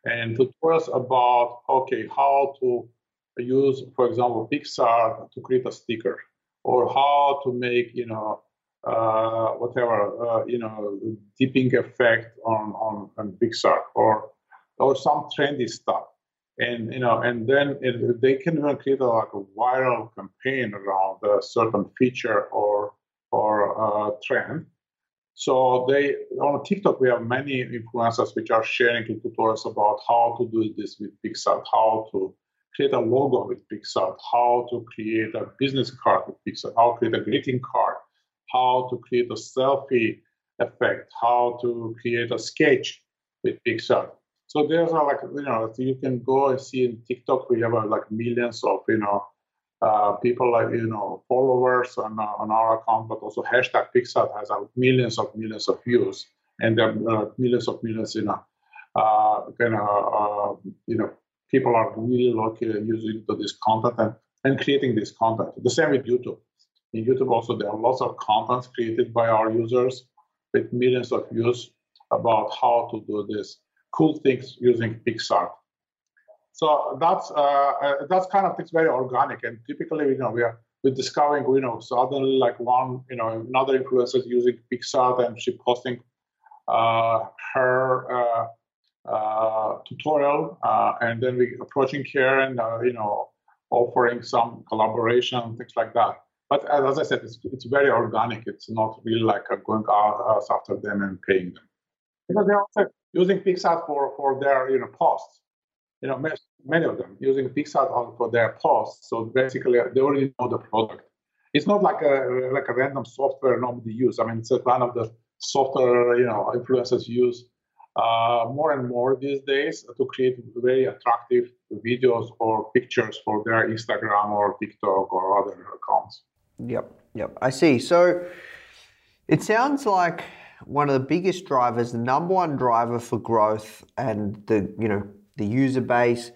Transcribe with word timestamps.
and 0.06 0.38
tutorials 0.38 0.88
about 0.94 1.62
okay 1.70 2.08
how 2.08 2.56
to 2.60 2.88
use 3.38 3.84
for 3.96 4.08
example 4.08 4.50
PicsArt 4.52 5.32
to 5.32 5.42
create 5.42 5.66
a 5.66 5.72
sticker 5.72 6.20
or 6.64 6.92
how 6.92 7.42
to 7.44 7.54
make 7.54 7.92
you 7.94 8.06
know 8.06 8.42
uh, 8.84 9.50
whatever 9.62 9.98
uh, 10.26 10.46
you 10.46 10.58
know 10.58 10.98
dipping 11.40 11.76
effect 11.76 12.38
on, 12.46 12.74
on 12.74 13.10
on 13.18 13.32
PicsArt 13.34 13.84
or 13.96 14.32
or 14.82 14.96
some 14.96 15.28
trendy 15.36 15.70
stuff 15.70 16.06
and 16.60 16.94
you 16.94 17.00
know 17.00 17.22
and 17.22 17.48
then 17.48 17.78
it, 17.82 18.22
they 18.22 18.36
can 18.36 18.58
even 18.58 18.76
create 18.78 19.00
a, 19.00 19.08
like 19.08 19.34
a 19.34 19.44
viral 19.58 20.10
campaign 20.16 20.74
around 20.74 21.18
a 21.24 21.42
certain 21.42 21.86
feature 21.98 22.42
or 22.46 22.94
or 23.32 23.54
uh, 23.86 24.12
trend 24.26 24.66
so 25.34 25.86
they 25.90 26.16
on 26.40 26.64
TikTok 26.64 27.00
we 27.00 27.10
have 27.10 27.24
many 27.24 27.64
influencers 27.64 28.36
which 28.36 28.52
are 28.52 28.64
sharing 28.64 29.06
tutorials 29.06 29.66
about 29.66 30.00
how 30.08 30.36
to 30.38 30.48
do 30.50 30.74
this 30.78 30.98
with 31.00 31.12
PicsArt, 31.24 31.64
how 31.74 32.08
to 32.12 32.36
create 32.76 32.94
a 32.94 33.00
logo 33.00 33.48
with 33.48 33.68
PicsArt, 33.70 34.18
how 34.32 34.68
to 34.70 34.86
create 34.94 35.34
a 35.36 35.48
business 35.58 35.90
card 35.92 36.24
with 36.28 36.36
PicsArt, 36.46 36.74
how 36.78 36.92
to 36.92 36.98
create 37.00 37.16
a 37.16 37.24
greeting 37.24 37.60
card, 37.60 37.96
how 38.52 38.88
to 38.90 38.98
create 38.98 39.32
a 39.32 39.36
selfie 39.36 40.20
effect, 40.60 41.12
how 41.20 41.58
to 41.62 41.96
create 42.02 42.32
a 42.32 42.40
sketch 42.40 43.02
with 43.44 43.58
PicsArt. 43.66 44.12
So 44.52 44.68
there's 44.68 44.92
like 44.92 45.22
you 45.24 45.44
know 45.44 45.74
you 45.78 45.96
can 45.96 46.20
go 46.24 46.50
and 46.50 46.60
see 46.60 46.84
in 46.84 47.02
TikTok 47.08 47.50
we 47.50 47.62
have 47.62 47.72
a, 47.72 47.86
like 47.86 48.12
millions 48.12 48.62
of 48.66 48.80
you 48.90 48.98
know 48.98 49.26
uh, 49.82 50.12
people 50.24 50.52
like 50.52 50.72
you 50.72 50.88
know 50.88 51.24
followers 51.30 51.98
on, 51.98 52.20
uh, 52.20 52.34
on 52.38 52.52
our 52.52 52.80
account, 52.80 53.08
but 53.08 53.20
also 53.20 53.44
hashtag 53.44 53.86
PicsArt 53.96 54.38
has 54.38 54.52
uh, 54.52 54.58
millions 54.76 55.18
of 55.18 55.34
millions 55.38 55.70
of 55.70 55.82
views, 55.86 56.28
and 56.60 56.78
there 56.78 56.90
are 56.90 57.10
uh, 57.12 57.26
millions 57.38 57.70
of 57.70 57.82
millions 57.82 58.14
you 58.14 58.24
know 58.24 58.44
uh, 58.98 59.40
kind 59.58 59.74
of 59.74 60.60
you 60.86 60.98
know 60.98 61.10
people 61.50 61.74
are 61.74 61.94
really 61.96 62.34
looking 62.34 62.72
using 62.86 63.24
to 63.30 63.38
this 63.38 63.58
content 63.64 63.96
and, 64.00 64.14
and 64.44 64.60
creating 64.60 64.96
this 64.96 65.12
content. 65.12 65.52
The 65.64 65.70
same 65.70 65.92
with 65.92 66.06
YouTube. 66.06 66.40
In 66.92 67.06
YouTube 67.06 67.32
also 67.32 67.56
there 67.56 67.70
are 67.70 67.80
lots 67.80 68.02
of 68.02 68.18
contents 68.18 68.68
created 68.68 69.14
by 69.14 69.30
our 69.30 69.50
users 69.50 70.10
with 70.54 70.74
millions 70.74 71.14
of 71.14 71.30
views 71.32 71.72
about 72.12 72.52
how 72.60 72.90
to 72.92 73.00
do 73.08 73.26
this 73.30 73.60
cool 73.92 74.20
things 74.20 74.58
using 74.60 75.00
PicsArt. 75.06 75.52
So 76.54 76.98
that's 77.00 77.32
uh, 77.32 77.74
uh, 77.82 77.94
that's 78.10 78.28
kind 78.28 78.46
of 78.46 78.60
it's 78.60 78.72
very 78.72 78.90
organic, 78.90 79.44
and 79.44 79.58
typically, 79.68 80.08
you 80.10 80.18
know, 80.18 80.32
we 80.32 80.44
are 80.44 80.60
we're 80.84 80.94
discovering, 80.94 81.46
you 81.54 81.62
know, 81.62 81.80
suddenly 81.80 82.38
like 82.38 82.60
one, 82.60 83.02
you 83.10 83.16
know, 83.16 83.46
another 83.48 83.80
influencer 83.80 84.16
is 84.16 84.26
using 84.26 84.58
PicsArt 84.72 85.26
and 85.26 85.40
she 85.40 85.58
posting 85.64 86.00
uh, 86.68 87.26
her 87.54 88.12
uh, 88.12 88.48
uh, 89.10 89.78
tutorial, 89.88 90.58
uh, 90.64 90.94
and 91.02 91.22
then 91.22 91.38
we 91.38 91.58
approaching 91.62 92.06
her 92.14 92.40
and 92.40 92.60
you 92.86 92.94
know 92.94 93.30
offering 93.70 94.22
some 94.22 94.64
collaboration 94.68 95.56
things 95.58 95.74
like 95.76 95.94
that. 95.94 96.16
But 96.50 96.70
as 96.70 97.00
I 97.00 97.04
said, 97.04 97.22
it's, 97.24 97.40
it's 97.44 97.66
very 97.66 97.90
organic. 97.90 98.44
It's 98.46 98.70
not 98.70 99.00
really 99.06 99.22
like 99.22 99.46
going 99.66 99.86
out 99.90 100.44
after 100.52 100.76
them 100.76 101.02
and 101.02 101.22
paying 101.22 101.54
them 101.54 101.64
because 102.28 102.46
they're 102.48 102.60
also 102.60 102.92
using 103.14 103.40
PicsArt 103.40 103.86
for 103.88 104.14
for 104.18 104.40
their 104.40 104.70
you 104.70 104.80
know 104.80 104.88
posts 104.88 105.42
you 106.02 106.10
know, 106.10 106.18
many 106.66 106.86
of 106.86 106.98
them 106.98 107.16
using 107.20 107.50
PicsArt 107.50 108.18
for 108.18 108.32
their 108.32 108.58
posts. 108.62 109.08
So 109.10 109.26
basically, 109.26 109.80
they 109.94 110.02
already 110.02 110.34
know 110.40 110.50
the 110.50 110.58
product. 110.58 111.04
It's 111.54 111.68
not 111.68 111.84
like 111.84 112.02
a 112.02 112.50
like 112.54 112.68
a 112.70 112.74
random 112.74 113.06
software 113.06 113.60
nobody 113.60 113.94
use. 113.94 114.20
I 114.20 114.26
mean, 114.26 114.40
it's 114.40 114.50
kind 114.50 114.84
of 114.84 114.94
the 114.94 115.12
software 115.38 116.18
you 116.18 116.26
know 116.26 116.52
influencers 116.56 117.08
use 117.08 117.46
uh, 117.98 118.46
more 118.50 118.72
and 118.72 118.88
more 118.88 119.18
these 119.20 119.42
days 119.42 119.86
to 119.98 120.06
create 120.06 120.38
very 120.56 120.86
attractive 120.86 121.52
videos 121.86 122.30
or 122.40 122.72
pictures 122.72 123.20
for 123.26 123.44
their 123.46 123.70
Instagram 123.70 124.30
or 124.30 124.56
TikTok 124.62 125.14
or 125.14 125.44
other 125.44 125.68
accounts. 125.78 126.24
Yep, 126.66 126.92
yep. 127.16 127.38
I 127.42 127.50
see. 127.50 127.80
So 127.80 128.26
it 129.28 129.44
sounds 129.44 129.86
like 129.86 130.24
one 130.66 130.90
of 130.90 130.94
the 130.94 131.08
biggest 131.08 131.46
drivers, 131.46 131.92
the 131.92 131.98
number 131.98 132.34
one 132.34 132.56
driver 132.56 133.00
for 133.00 133.20
growth 133.20 133.84
and 133.98 134.42
the 134.48 134.74
you 134.80 134.88
know 134.88 135.08
the 135.38 135.46
user 135.46 135.82
base, 135.82 136.32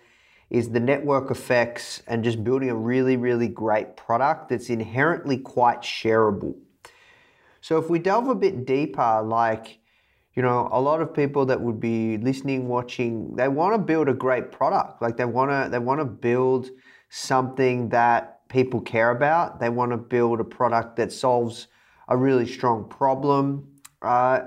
is 0.49 0.69
the 0.69 0.79
network 0.79 1.31
effects 1.31 2.01
and 2.07 2.23
just 2.23 2.43
building 2.43 2.69
a 2.69 2.75
really, 2.75 3.17
really 3.17 3.47
great 3.47 3.97
product 3.97 4.49
that's 4.49 4.69
inherently 4.69 5.38
quite 5.38 5.81
shareable. 5.81 6.55
So 7.61 7.77
if 7.77 7.89
we 7.89 7.99
delve 7.99 8.27
a 8.27 8.35
bit 8.35 8.65
deeper, 8.65 9.21
like, 9.23 9.79
you 10.35 10.43
know, 10.43 10.69
a 10.71 10.79
lot 10.79 11.01
of 11.01 11.13
people 11.13 11.45
that 11.47 11.59
would 11.59 11.79
be 11.79 12.17
listening, 12.17 12.67
watching, 12.67 13.35
they 13.35 13.47
want 13.47 13.73
to 13.73 13.79
build 13.79 14.07
a 14.07 14.13
great 14.13 14.51
product. 14.51 15.01
Like 15.01 15.17
they 15.17 15.25
want 15.25 15.49
to, 15.49 15.69
they 15.69 15.79
want 15.79 15.99
to 15.99 16.05
build 16.05 16.69
something 17.09 17.89
that 17.89 18.47
people 18.49 18.81
care 18.81 19.11
about. 19.11 19.59
They 19.59 19.69
want 19.69 19.91
to 19.91 19.97
build 19.97 20.39
a 20.39 20.43
product 20.43 20.95
that 20.97 21.11
solves 21.11 21.67
a 22.07 22.15
really 22.15 22.45
strong 22.45 22.88
problem. 22.88 23.67
Uh, 24.05 24.45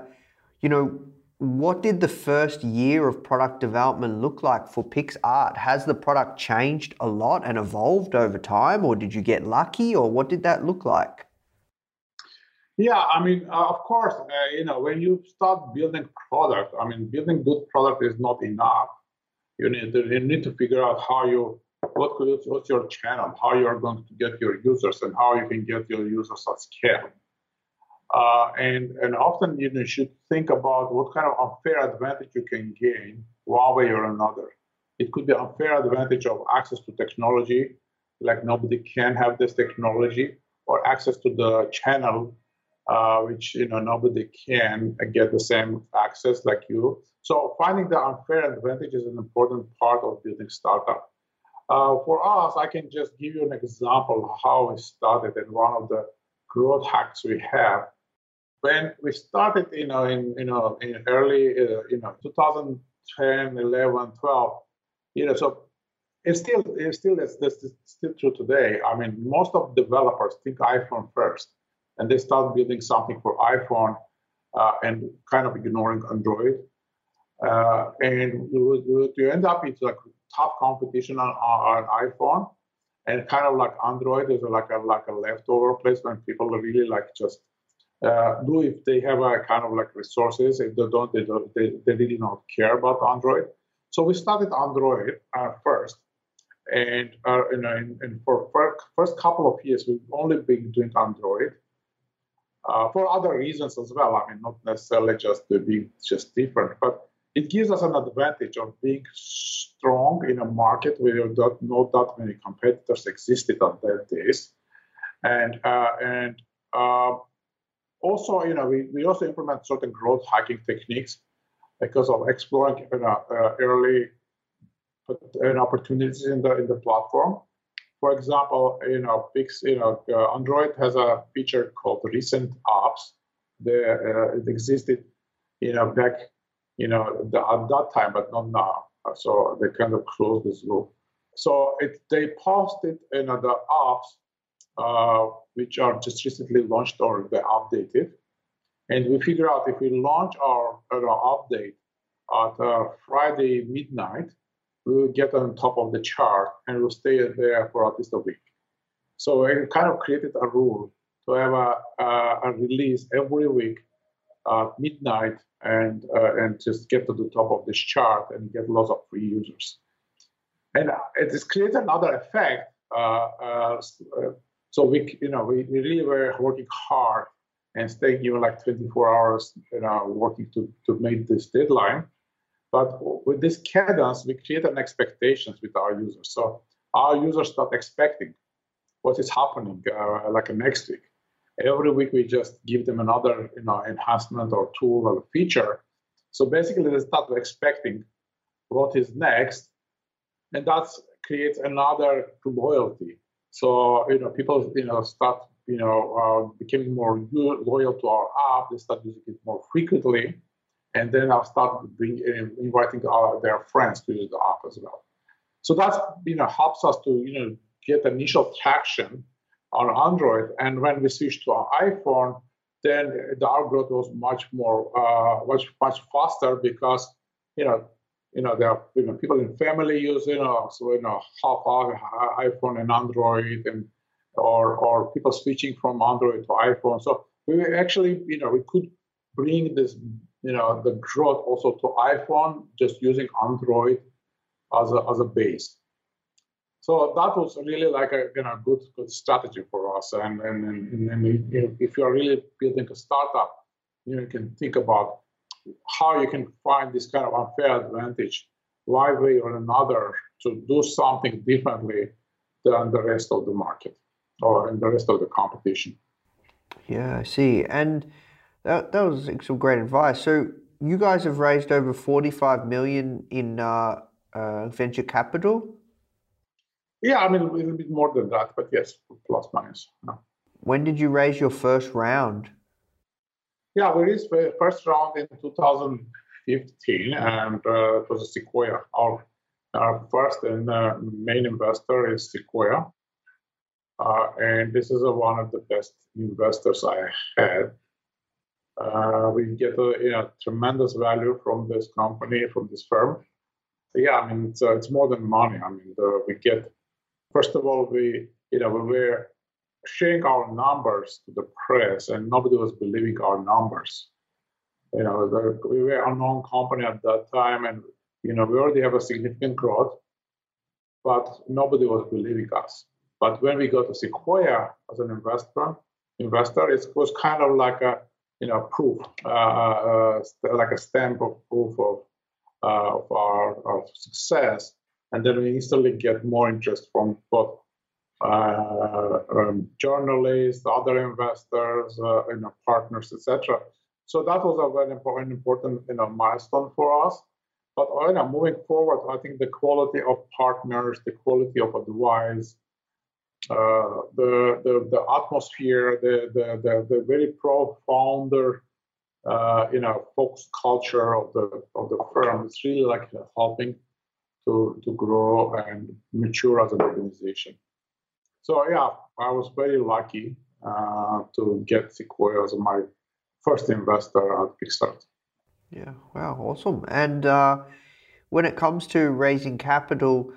you 0.61 0.69
know, 0.69 0.99
what 1.39 1.81
did 1.81 2.01
the 2.01 2.07
first 2.07 2.63
year 2.63 3.07
of 3.07 3.23
product 3.23 3.61
development 3.61 4.19
look 4.19 4.43
like 4.43 4.67
for 4.67 4.83
PicsArt? 4.83 5.55
Has 5.55 5.85
the 5.85 5.93
product 5.93 6.37
changed 6.37 6.95
a 6.99 7.07
lot 7.07 7.43
and 7.45 7.57
evolved 7.57 8.13
over 8.13 8.37
time, 8.37 8.83
or 8.83 8.95
did 8.95 9.13
you 9.13 9.21
get 9.21 9.45
lucky, 9.45 9.95
or 9.95 10.11
what 10.11 10.27
did 10.27 10.43
that 10.43 10.65
look 10.65 10.83
like? 10.83 11.25
Yeah, 12.77 12.99
I 12.99 13.23
mean, 13.23 13.45
uh, 13.49 13.67
of 13.67 13.79
course, 13.79 14.13
uh, 14.13 14.55
you 14.57 14.63
know, 14.65 14.79
when 14.79 15.01
you 15.01 15.21
start 15.25 15.73
building 15.73 16.07
product, 16.29 16.73
I 16.79 16.87
mean, 16.87 17.09
building 17.09 17.43
good 17.43 17.67
product 17.69 18.03
is 18.03 18.19
not 18.19 18.41
enough. 18.43 18.87
You 19.57 19.69
need 19.69 19.91
to, 19.93 20.07
you 20.07 20.19
need 20.21 20.43
to 20.43 20.53
figure 20.53 20.83
out 20.83 21.01
how 21.07 21.25
you 21.25 21.59
what 21.93 22.15
could, 22.17 22.39
what's 22.45 22.69
your 22.69 22.87
channel, 22.87 23.33
how 23.41 23.53
you 23.53 23.67
are 23.67 23.79
going 23.79 24.03
to 24.05 24.13
get 24.15 24.39
your 24.41 24.59
users, 24.61 25.01
and 25.01 25.13
how 25.15 25.35
you 25.35 25.47
can 25.47 25.65
get 25.65 25.89
your 25.89 26.07
users 26.07 26.45
at 26.49 26.59
scale. 26.61 27.09
Uh, 28.13 28.51
and, 28.57 28.91
and 28.97 29.15
often 29.15 29.59
you, 29.59 29.85
should 29.85 30.09
think 30.29 30.49
about 30.49 30.93
what 30.93 31.13
kind 31.13 31.27
of 31.27 31.51
unfair 31.51 31.93
advantage 31.93 32.29
you 32.33 32.43
can 32.43 32.73
gain 32.79 33.23
one 33.45 33.75
way 33.75 33.85
or 33.85 34.05
another. 34.05 34.49
It 34.97 35.11
could 35.11 35.27
be 35.27 35.33
unfair 35.33 35.83
advantage 35.83 36.25
of 36.25 36.43
access 36.55 36.79
to 36.81 36.91
technology, 36.93 37.75
like 38.19 38.43
nobody 38.43 38.79
can 38.79 39.15
have 39.15 39.37
this 39.37 39.53
technology, 39.53 40.37
or 40.65 40.85
access 40.87 41.17
to 41.17 41.35
the 41.35 41.69
channel, 41.71 42.35
uh, 42.89 43.19
which 43.21 43.55
you 43.55 43.67
know 43.67 43.79
nobody 43.79 44.27
can 44.47 44.97
get 45.13 45.31
the 45.31 45.39
same 45.39 45.83
access 45.95 46.45
like 46.45 46.63
you. 46.67 47.01
So 47.21 47.55
finding 47.59 47.89
the 47.89 47.99
unfair 47.99 48.53
advantage 48.53 48.93
is 48.93 49.05
an 49.05 49.17
important 49.17 49.67
part 49.79 50.03
of 50.03 50.23
building 50.23 50.49
startup. 50.49 51.11
Uh, 51.69 51.97
for 52.03 52.25
us, 52.25 52.55
I 52.57 52.65
can 52.65 52.89
just 52.91 53.17
give 53.19 53.35
you 53.35 53.43
an 53.43 53.53
example 53.53 54.25
of 54.25 54.39
how 54.43 54.71
we 54.71 54.81
started 54.81 55.37
and 55.37 55.51
one 55.51 55.73
of 55.79 55.87
the 55.87 56.05
growth 56.49 56.85
hacks 56.87 57.23
we 57.23 57.41
have. 57.51 57.87
When 58.61 58.93
we 59.01 59.11
started, 59.11 59.67
you 59.71 59.87
know, 59.87 60.05
in 60.05 60.35
you 60.37 60.45
know 60.45 60.77
in 60.81 61.03
early, 61.07 61.51
uh, 61.51 61.81
you 61.89 61.99
know, 62.01 62.15
2010, 62.21 63.57
11, 63.57 64.11
12, 64.19 64.59
you 65.15 65.25
know, 65.25 65.35
so 65.35 65.69
it's 66.25 66.39
still 66.39 66.63
it's 66.77 66.97
still 66.97 67.17
it's 67.19 67.35
still 67.85 68.13
true 68.19 68.33
today. 68.35 68.79
I 68.85 68.95
mean, 68.95 69.15
most 69.17 69.51
of 69.53 69.75
developers 69.75 70.35
think 70.43 70.57
iPhone 70.59 71.09
first, 71.13 71.49
and 71.97 72.09
they 72.09 72.17
start 72.17 72.55
building 72.55 72.81
something 72.81 73.19
for 73.21 73.37
iPhone 73.37 73.95
uh, 74.53 74.71
and 74.83 75.09
kind 75.29 75.47
of 75.47 75.55
ignoring 75.55 76.03
Android. 76.11 76.59
Uh, 77.45 77.91
and 78.01 78.49
you, 78.51 79.13
end 79.31 79.45
up 79.45 79.65
it's 79.65 79.81
like 79.81 79.95
tough 80.35 80.51
competition 80.59 81.19
on, 81.19 81.29
on, 81.29 81.85
iPhone, 82.05 82.51
and 83.07 83.25
kind 83.29 83.45
of 83.45 83.55
like 83.55 83.71
Android 83.85 84.29
is 84.29 84.41
like 84.41 84.69
a 84.71 84.77
like 84.77 85.07
a 85.07 85.13
leftover 85.13 85.75
place 85.75 85.99
when 86.03 86.17
people 86.17 86.49
really 86.49 86.87
like 86.87 87.15
just 87.15 87.39
uh, 88.05 88.41
do 88.43 88.61
if 88.61 88.83
they 88.85 88.99
have 89.01 89.19
a 89.19 89.39
kind 89.47 89.63
of 89.63 89.73
like 89.73 89.93
resources. 89.95 90.59
If 90.59 90.75
they 90.75 90.87
don't, 90.89 91.11
they 91.13 91.25
don't, 91.25 91.53
they, 91.55 91.73
they 91.85 91.93
really 91.93 92.17
don't 92.17 92.41
care 92.53 92.77
about 92.77 92.99
Android. 93.07 93.45
So 93.91 94.03
we 94.03 94.13
started 94.13 94.53
Android 94.53 95.19
uh, 95.37 95.51
first, 95.63 95.97
and, 96.73 97.09
uh, 97.27 97.43
and, 97.51 97.65
and 98.01 98.21
for 98.23 98.49
first, 98.95 99.17
couple 99.17 99.53
of 99.53 99.65
years 99.65 99.85
we've 99.87 99.99
only 100.11 100.37
been 100.37 100.71
doing 100.71 100.91
Android. 100.97 101.53
Uh, 102.67 102.91
for 102.91 103.09
other 103.09 103.37
reasons 103.37 103.79
as 103.79 103.91
well. 103.95 104.15
I 104.15 104.29
mean, 104.29 104.41
not 104.41 104.57
necessarily 104.65 105.17
just 105.17 105.43
being 105.49 105.89
just 106.05 106.35
different, 106.35 106.77
but 106.81 107.09
it 107.33 107.49
gives 107.49 107.71
us 107.71 107.81
an 107.81 107.95
advantage 107.95 108.57
of 108.57 108.79
being 108.81 109.03
strong 109.13 110.29
in 110.29 110.39
a 110.39 110.45
market 110.45 110.95
where 110.99 111.27
not, 111.29 111.61
not 111.61 111.91
that 111.93 112.13
many 112.17 112.35
competitors 112.45 113.07
existed 113.07 113.57
at 113.63 113.81
that 113.81 114.07
days, 114.11 114.51
and 115.23 115.59
uh, 115.63 115.87
and 116.03 116.41
uh, 116.73 117.11
also 118.01 118.43
you 118.43 118.53
know 118.53 118.67
we, 118.67 118.87
we 118.93 119.05
also 119.05 119.25
implement 119.25 119.65
certain 119.65 119.91
growth 119.91 120.23
hacking 120.31 120.59
techniques 120.65 121.19
because 121.79 122.09
of 122.09 122.27
exploring 122.27 122.87
you 122.91 122.99
know, 122.99 123.23
uh, 123.31 123.55
early 123.61 124.09
opportunities 125.57 126.25
in 126.25 126.41
the 126.41 126.57
in 126.57 126.67
the 126.67 126.75
platform. 126.75 127.39
For 127.99 128.13
example, 128.13 128.79
you 128.87 128.99
know, 128.99 129.29
Pix, 129.35 129.61
you 129.63 129.77
know, 129.77 130.03
uh, 130.09 130.33
Android 130.33 130.71
has 130.79 130.95
a 130.95 131.23
feature 131.33 131.73
called 131.75 131.99
recent 132.03 132.51
apps. 132.65 133.01
There, 133.59 134.31
uh, 134.31 134.37
it 134.37 134.47
existed, 134.47 135.03
you 135.59 135.73
know, 135.73 135.87
back 135.87 136.13
you 136.79 136.87
know, 136.87 137.27
the, 137.29 137.39
at 137.39 137.67
that 137.67 137.89
time, 137.93 138.13
but 138.13 138.31
not 138.31 138.49
now. 138.49 138.85
So 139.15 139.59
they 139.61 139.67
kind 139.77 139.93
of 139.93 140.05
closed 140.05 140.47
this 140.47 140.63
loop. 140.65 140.91
So 141.35 141.75
it, 141.79 142.01
they 142.09 142.29
posted 142.41 142.97
you 143.13 143.23
know, 143.23 143.39
the 143.39 143.53
apps 143.69 144.07
uh, 144.07 144.28
which 145.53 145.79
are 145.79 145.99
just 145.99 146.23
recently 146.25 146.63
launched 146.63 146.95
or 146.99 147.27
they 147.31 147.39
updated. 147.39 148.11
And 148.89 149.05
we 149.09 149.19
figure 149.21 149.49
out 149.49 149.67
if 149.67 149.79
we 149.79 149.89
launch 149.89 150.33
our, 150.41 150.79
our 150.91 151.01
update 151.33 151.75
at 152.33 152.59
uh, 152.59 152.85
Friday 153.07 153.65
midnight, 153.67 154.29
we 154.85 154.95
will 154.95 155.11
get 155.11 155.33
on 155.33 155.55
top 155.55 155.77
of 155.77 155.91
the 155.91 156.01
chart 156.01 156.49
and 156.67 156.79
we'll 156.79 156.89
stay 156.89 157.19
there 157.37 157.69
for 157.71 157.87
at 157.87 157.97
least 157.97 158.13
a 158.13 158.19
week. 158.19 158.43
So 159.17 159.45
we 159.45 159.67
kind 159.67 159.87
of 159.87 159.99
created 159.99 160.31
a 160.41 160.47
rule 160.47 160.93
to 161.27 161.35
have 161.35 161.53
a, 161.53 161.75
a, 161.99 162.39
a 162.45 162.51
release 162.53 163.07
every 163.13 163.47
week 163.47 163.79
at 164.49 164.69
midnight 164.79 165.37
and 165.61 166.05
uh, 166.15 166.35
and 166.37 166.59
just 166.59 166.89
get 166.89 167.05
to 167.05 167.13
the 167.13 167.29
top 167.33 167.51
of 167.51 167.65
this 167.65 167.77
chart 167.77 168.27
and 168.31 168.51
get 168.53 168.69
lots 168.69 168.89
of 168.89 169.01
free 169.09 169.25
users. 169.25 169.77
And 170.73 170.89
it 171.15 171.31
has 171.31 171.43
created 171.43 171.75
another 171.75 172.15
effect. 172.15 172.71
Uh, 172.95 173.27
uh, 173.43 173.81
so 174.71 174.83
we, 174.83 175.17
you 175.21 175.29
know, 175.29 175.43
we, 175.43 175.63
we 175.63 175.79
really 175.79 176.05
were 176.05 176.35
working 176.39 176.67
hard 176.71 177.25
and 177.75 177.89
staying 177.89 178.23
even 178.25 178.41
like 178.41 178.63
24 178.63 179.15
hours, 179.15 179.53
you 179.71 179.81
know, 179.81 180.05
working 180.07 180.49
to, 180.53 180.71
to 180.85 180.99
make 180.99 181.27
this 181.27 181.47
deadline. 181.47 182.05
But 182.71 182.99
with 183.25 183.41
this 183.41 183.57
cadence, 183.57 184.25
we 184.25 184.35
create 184.35 184.65
an 184.65 184.77
expectations 184.77 185.59
with 185.61 185.75
our 185.75 185.99
users. 185.99 186.31
So 186.31 186.61
our 186.93 187.15
users 187.15 187.51
start 187.51 187.73
expecting 187.73 188.33
what 189.01 189.19
is 189.19 189.29
happening 189.29 189.83
uh, 189.97 190.29
like 190.31 190.53
next 190.53 190.89
week 190.89 191.01
every 191.65 191.91
week 191.91 192.11
we 192.13 192.23
just 192.23 192.63
give 192.65 192.85
them 192.85 192.99
another 192.99 193.49
you 193.55 193.63
know 193.63 193.83
enhancement 193.85 194.53
or 194.53 194.71
tool 194.79 195.07
or 195.07 195.23
feature 195.33 195.81
so 196.31 196.45
basically 196.45 196.89
they 196.89 196.99
start 196.99 197.29
expecting 197.35 198.03
what 198.69 198.95
is 198.95 199.15
next 199.15 199.69
and 200.53 200.65
that 200.65 200.87
creates 201.25 201.59
another 201.59 202.27
loyalty 202.45 203.17
so 203.51 204.09
you 204.11 204.19
know 204.19 204.29
people 204.29 204.71
you 204.75 204.85
know 204.85 205.01
start 205.01 205.43
you 205.67 205.77
know 205.77 205.97
uh, 206.21 206.57
becoming 206.57 206.95
more 206.95 207.19
loyal 207.31 207.93
to 207.93 208.07
our 208.07 208.27
app. 208.51 208.67
They 208.71 208.77
start 208.77 209.01
using 209.03 209.21
it 209.27 209.37
more 209.45 209.63
frequently. 209.71 210.35
And 210.95 211.11
then 211.11 211.31
i'll 211.31 211.45
start 211.45 211.87
bring, 211.99 212.19
inviting 212.59 213.05
our, 213.05 213.39
their 213.43 213.59
friends 213.71 214.01
to 214.01 214.11
use 214.11 214.31
the 214.31 214.39
app 214.49 214.61
as 214.67 214.79
well. 214.81 215.05
So 215.61 215.75
that's 215.75 215.97
you 216.25 216.35
know 216.35 216.47
helps 216.47 216.83
us 216.83 216.97
to 217.05 217.11
you 217.11 217.39
know 217.39 217.55
get 217.85 218.05
initial 218.05 218.53
traction 218.61 219.23
on 219.71 219.95
Android. 219.95 220.49
And 220.59 220.79
when 220.79 221.01
we 221.01 221.09
switched 221.09 221.43
to 221.45 221.51
our 221.51 221.67
iPhone, 221.81 222.41
then 222.83 223.35
the 223.39 223.47
our 223.47 223.67
growth 223.67 223.91
was 223.91 224.09
much 224.15 224.47
more, 224.51 224.79
uh, 224.97 225.45
much 225.45 225.67
much 225.81 226.01
faster 226.11 226.55
because 226.55 227.07
you 227.59 227.65
know, 227.65 227.85
you 228.33 228.41
know, 228.41 228.55
there 228.55 228.69
are 228.69 228.83
you 228.95 229.05
know 229.05 229.13
people 229.13 229.39
in 229.39 229.57
family 229.57 229.99
use 229.99 230.27
you 230.27 230.37
so 230.71 230.93
you 230.93 231.01
know, 231.01 231.21
half 231.43 231.59
uh, 231.65 232.41
iPhone 232.41 232.79
and 232.79 232.91
Android, 232.91 233.63
and 233.65 233.85
or 234.35 234.75
or 234.77 235.11
people 235.13 235.31
switching 235.31 235.75
from 235.81 236.01
Android 236.01 236.43
to 236.43 236.49
iPhone. 236.49 237.01
So 237.01 237.25
we 237.47 237.75
actually, 237.75 238.21
you 238.27 238.37
know, 238.37 238.49
we 238.49 238.61
could 238.67 238.89
bring 239.35 239.73
this, 239.75 239.95
you 240.43 240.53
know, 240.53 240.81
the 240.83 240.99
growth 241.01 241.43
also 241.45 241.73
to 241.81 241.95
iPhone 241.97 242.67
just 242.77 243.01
using 243.01 243.27
Android 243.43 243.99
as 244.79 244.91
a 244.91 245.03
as 245.09 245.19
a 245.19 245.25
base. 245.25 245.77
So 246.81 247.13
that 247.15 247.35
was 247.37 247.57
really 247.57 247.87
like 247.87 248.11
a 248.13 248.29
you 248.35 248.43
know 248.43 248.59
good 248.63 248.81
good 248.95 249.11
strategy 249.11 249.63
for 249.71 249.97
us. 249.97 250.13
And 250.13 250.39
and, 250.41 250.63
and, 250.65 251.09
and 251.09 251.77
if 251.79 251.97
you 251.97 252.03
are 252.03 252.13
really 252.13 252.43
building 252.59 252.87
a 252.91 252.95
startup, 252.95 253.51
you, 254.05 254.15
know, 254.15 254.21
you 254.21 254.27
can 254.27 254.51
think 254.51 254.75
about 254.75 255.21
how 255.99 256.21
you 256.21 256.29
can 256.29 256.47
find 256.63 256.93
this 256.93 257.07
kind 257.07 257.25
of 257.25 257.33
unfair 257.33 257.85
advantage, 257.85 258.47
one 258.85 259.21
way 259.21 259.39
or 259.39 259.57
another, 259.57 260.13
to 260.43 260.63
do 260.67 260.81
something 260.83 261.43
differently 261.45 262.09
than 262.65 262.91
the 262.91 263.01
rest 263.01 263.29
of 263.31 263.45
the 263.45 263.51
market 263.53 263.97
or 264.41 264.69
in 264.69 264.79
the 264.79 264.87
rest 264.87 265.09
of 265.09 265.19
the 265.19 265.25
competition. 265.27 265.97
Yeah, 266.87 267.19
I 267.19 267.23
see. 267.23 267.65
And 267.65 268.09
that, 268.63 268.91
that 268.91 269.01
was 269.01 269.29
some 269.41 269.57
great 269.57 269.79
advice. 269.79 270.21
So 270.21 270.47
you 270.79 270.97
guys 270.97 271.23
have 271.25 271.39
raised 271.39 271.71
over 271.71 271.93
45 271.93 272.67
million 272.67 273.25
in 273.29 273.59
uh, 273.59 274.01
uh, 274.33 274.69
venture 274.69 275.03
capital. 275.03 275.75
Yeah, 277.01 277.19
I 277.19 277.29
mean, 277.29 277.41
a 277.41 277.51
little 277.51 277.77
bit 277.77 277.89
more 277.89 278.13
than 278.13 278.29
that, 278.29 278.51
but 278.55 278.69
yes, 278.71 278.93
plus 279.25 279.47
minus. 279.53 279.87
When 280.61 280.83
did 280.83 280.99
you 280.99 281.09
raise 281.09 281.39
your 281.39 281.49
first 281.49 281.93
round? 281.93 282.49
Yeah, 283.75 283.93
we 283.95 284.03
raised 284.03 284.29
the 284.29 284.53
first 284.59 284.85
round 284.85 285.17
in 285.17 285.27
2015, 285.41 287.13
and 287.13 287.61
uh, 287.65 288.01
it 288.01 288.09
was 288.09 288.33
Sequoia. 288.33 288.79
Our, 288.93 289.25
our 289.73 290.07
first 290.11 290.43
and 290.43 290.69
uh, 290.69 290.95
main 291.01 291.45
investor 291.45 292.13
is 292.13 292.31
Sequoia. 292.31 292.87
Uh, 293.99 294.27
and 294.39 294.73
this 294.73 294.91
is 294.91 295.01
one 295.03 295.39
of 295.39 295.51
the 295.51 295.59
best 295.69 295.93
investors 296.15 296.83
I 296.83 297.09
had. 297.37 297.71
Uh, 298.79 299.29
we 299.33 299.45
get 299.57 299.77
a 299.77 299.93
you 300.01 300.11
know, 300.11 300.29
tremendous 300.41 300.93
value 300.93 301.39
from 301.43 301.67
this 301.67 301.89
company, 301.97 302.43
from 302.53 302.69
this 302.71 302.85
firm. 302.89 303.25
yeah, 303.93 304.19
I 304.19 304.33
mean, 304.33 304.49
it's, 304.51 304.61
uh, 304.61 304.75
it's 304.77 304.89
more 304.89 305.09
than 305.09 305.21
money. 305.21 305.59
I 305.63 305.69
mean, 305.69 305.93
the, 305.97 306.23
we 306.27 306.35
get 306.35 306.71
First 307.31 307.55
of 307.55 307.65
all, 307.65 307.85
we, 307.85 308.27
you 308.51 308.59
know, 308.59 308.69
we 308.69 308.81
were 308.81 309.31
sharing 309.85 310.23
our 310.23 310.53
numbers 310.53 311.21
to 311.25 311.31
the 311.35 311.47
press, 311.65 312.09
and 312.09 312.29
nobody 312.29 312.55
was 312.55 312.71
believing 312.73 313.19
our 313.21 313.43
numbers. 313.43 314.09
You 314.93 315.03
know, 315.03 315.29
the, 315.29 315.59
we 315.67 315.83
were 315.83 316.03
a 316.03 316.15
known 316.15 316.43
company 316.49 316.85
at 316.85 317.01
that 317.03 317.27
time, 317.33 317.65
and 317.65 317.81
you 318.23 318.33
know, 318.33 318.45
we 318.45 318.57
already 318.57 318.81
have 318.81 318.93
a 318.93 319.01
significant 319.01 319.55
growth, 319.55 319.93
but 321.03 321.27
nobody 321.47 321.85
was 321.85 322.07
believing 322.09 322.49
us. 322.55 322.85
But 323.19 323.41
when 323.41 323.57
we 323.57 323.67
got 323.67 323.87
to 323.87 323.95
Sequoia 323.95 324.69
as 324.91 324.99
an 324.99 325.11
investor, 325.11 325.75
investor, 326.19 326.69
it 326.69 326.85
was 326.95 327.11
kind 327.21 327.43
of 327.43 327.55
like 327.55 327.81
a 327.81 327.99
you 328.39 328.47
know 328.47 328.61
proof, 328.71 328.99
uh, 329.25 329.29
uh, 329.29 330.21
like 330.53 330.71
a 330.71 330.77
stamp 330.77 331.21
of 331.21 331.37
proof 331.49 331.79
of 331.79 331.99
uh, 332.63 332.97
of 332.97 333.11
our 333.11 333.79
of 333.79 333.89
success 333.93 334.73
and 335.11 335.25
then 335.25 335.37
we 335.37 335.55
instantly 335.55 335.91
get 335.91 336.25
more 336.25 336.49
interest 336.49 336.87
from 336.91 337.17
both 337.31 337.59
um, 338.21 339.67
journalists, 339.79 340.65
other 340.65 341.09
investors, 341.09 341.99
uh, 342.03 342.27
you 342.27 342.37
know, 342.41 342.53
partners, 342.65 343.13
etc. 343.13 343.59
So 344.05 344.23
that 344.23 344.43
was 344.43 344.59
a 344.59 344.73
very 344.73 344.91
important, 344.91 345.31
important 345.31 345.81
you 345.87 345.95
know, 345.95 346.09
milestone 346.09 346.71
for 346.75 347.05
us. 347.05 347.21
But 347.75 347.87
you 348.07 348.13
know, 348.13 348.27
moving 348.27 348.57
forward, 348.67 349.09
I 349.09 349.17
think 349.19 349.39
the 349.39 349.47
quality 349.47 349.99
of 350.07 350.17
partners, 350.35 350.99
the 351.05 351.13
quality 351.13 351.61
of 351.61 351.75
advice, 351.75 352.55
uh, 353.49 354.03
the, 354.17 354.59
the 354.65 354.87
the 354.91 355.05
atmosphere, 355.09 355.99
the 356.01 356.29
the 356.33 356.59
the, 356.61 356.87
the 356.89 357.05
very 357.07 357.27
profound, 357.27 358.33
uh, 359.25 359.67
you 359.71 359.79
know, 359.79 360.07
focused 360.15 360.49
culture 360.61 361.15
of 361.15 361.31
the 361.33 361.63
of 361.75 361.89
the 361.89 362.03
firm 362.13 362.47
is 362.47 362.59
really 362.65 362.81
like 362.81 363.09
helping 363.37 363.75
to 364.45 364.81
to 364.83 364.91
grow 364.93 365.53
and 365.53 365.95
mature 366.11 366.59
as 366.65 366.73
an 366.73 366.81
organization. 366.81 367.55
So 368.41 368.63
yeah, 368.69 368.89
I 369.19 369.31
was 369.31 369.51
very 369.55 369.77
lucky 369.77 370.35
uh, 370.65 371.23
to 371.35 371.63
get 371.67 371.91
Sequoia 371.93 372.43
as 372.43 372.53
my 372.57 372.81
first 373.43 373.69
investor 373.69 374.43
at 374.43 374.49
Kickstart. 374.59 375.03
Yeah, 375.71 375.93
wow, 376.15 376.35
awesome. 376.39 376.83
And 376.87 377.25
uh, 377.25 377.59
when 378.29 378.45
it 378.45 378.55
comes 378.55 378.87
to 378.87 379.11
raising 379.11 379.57
capital, 379.57 380.33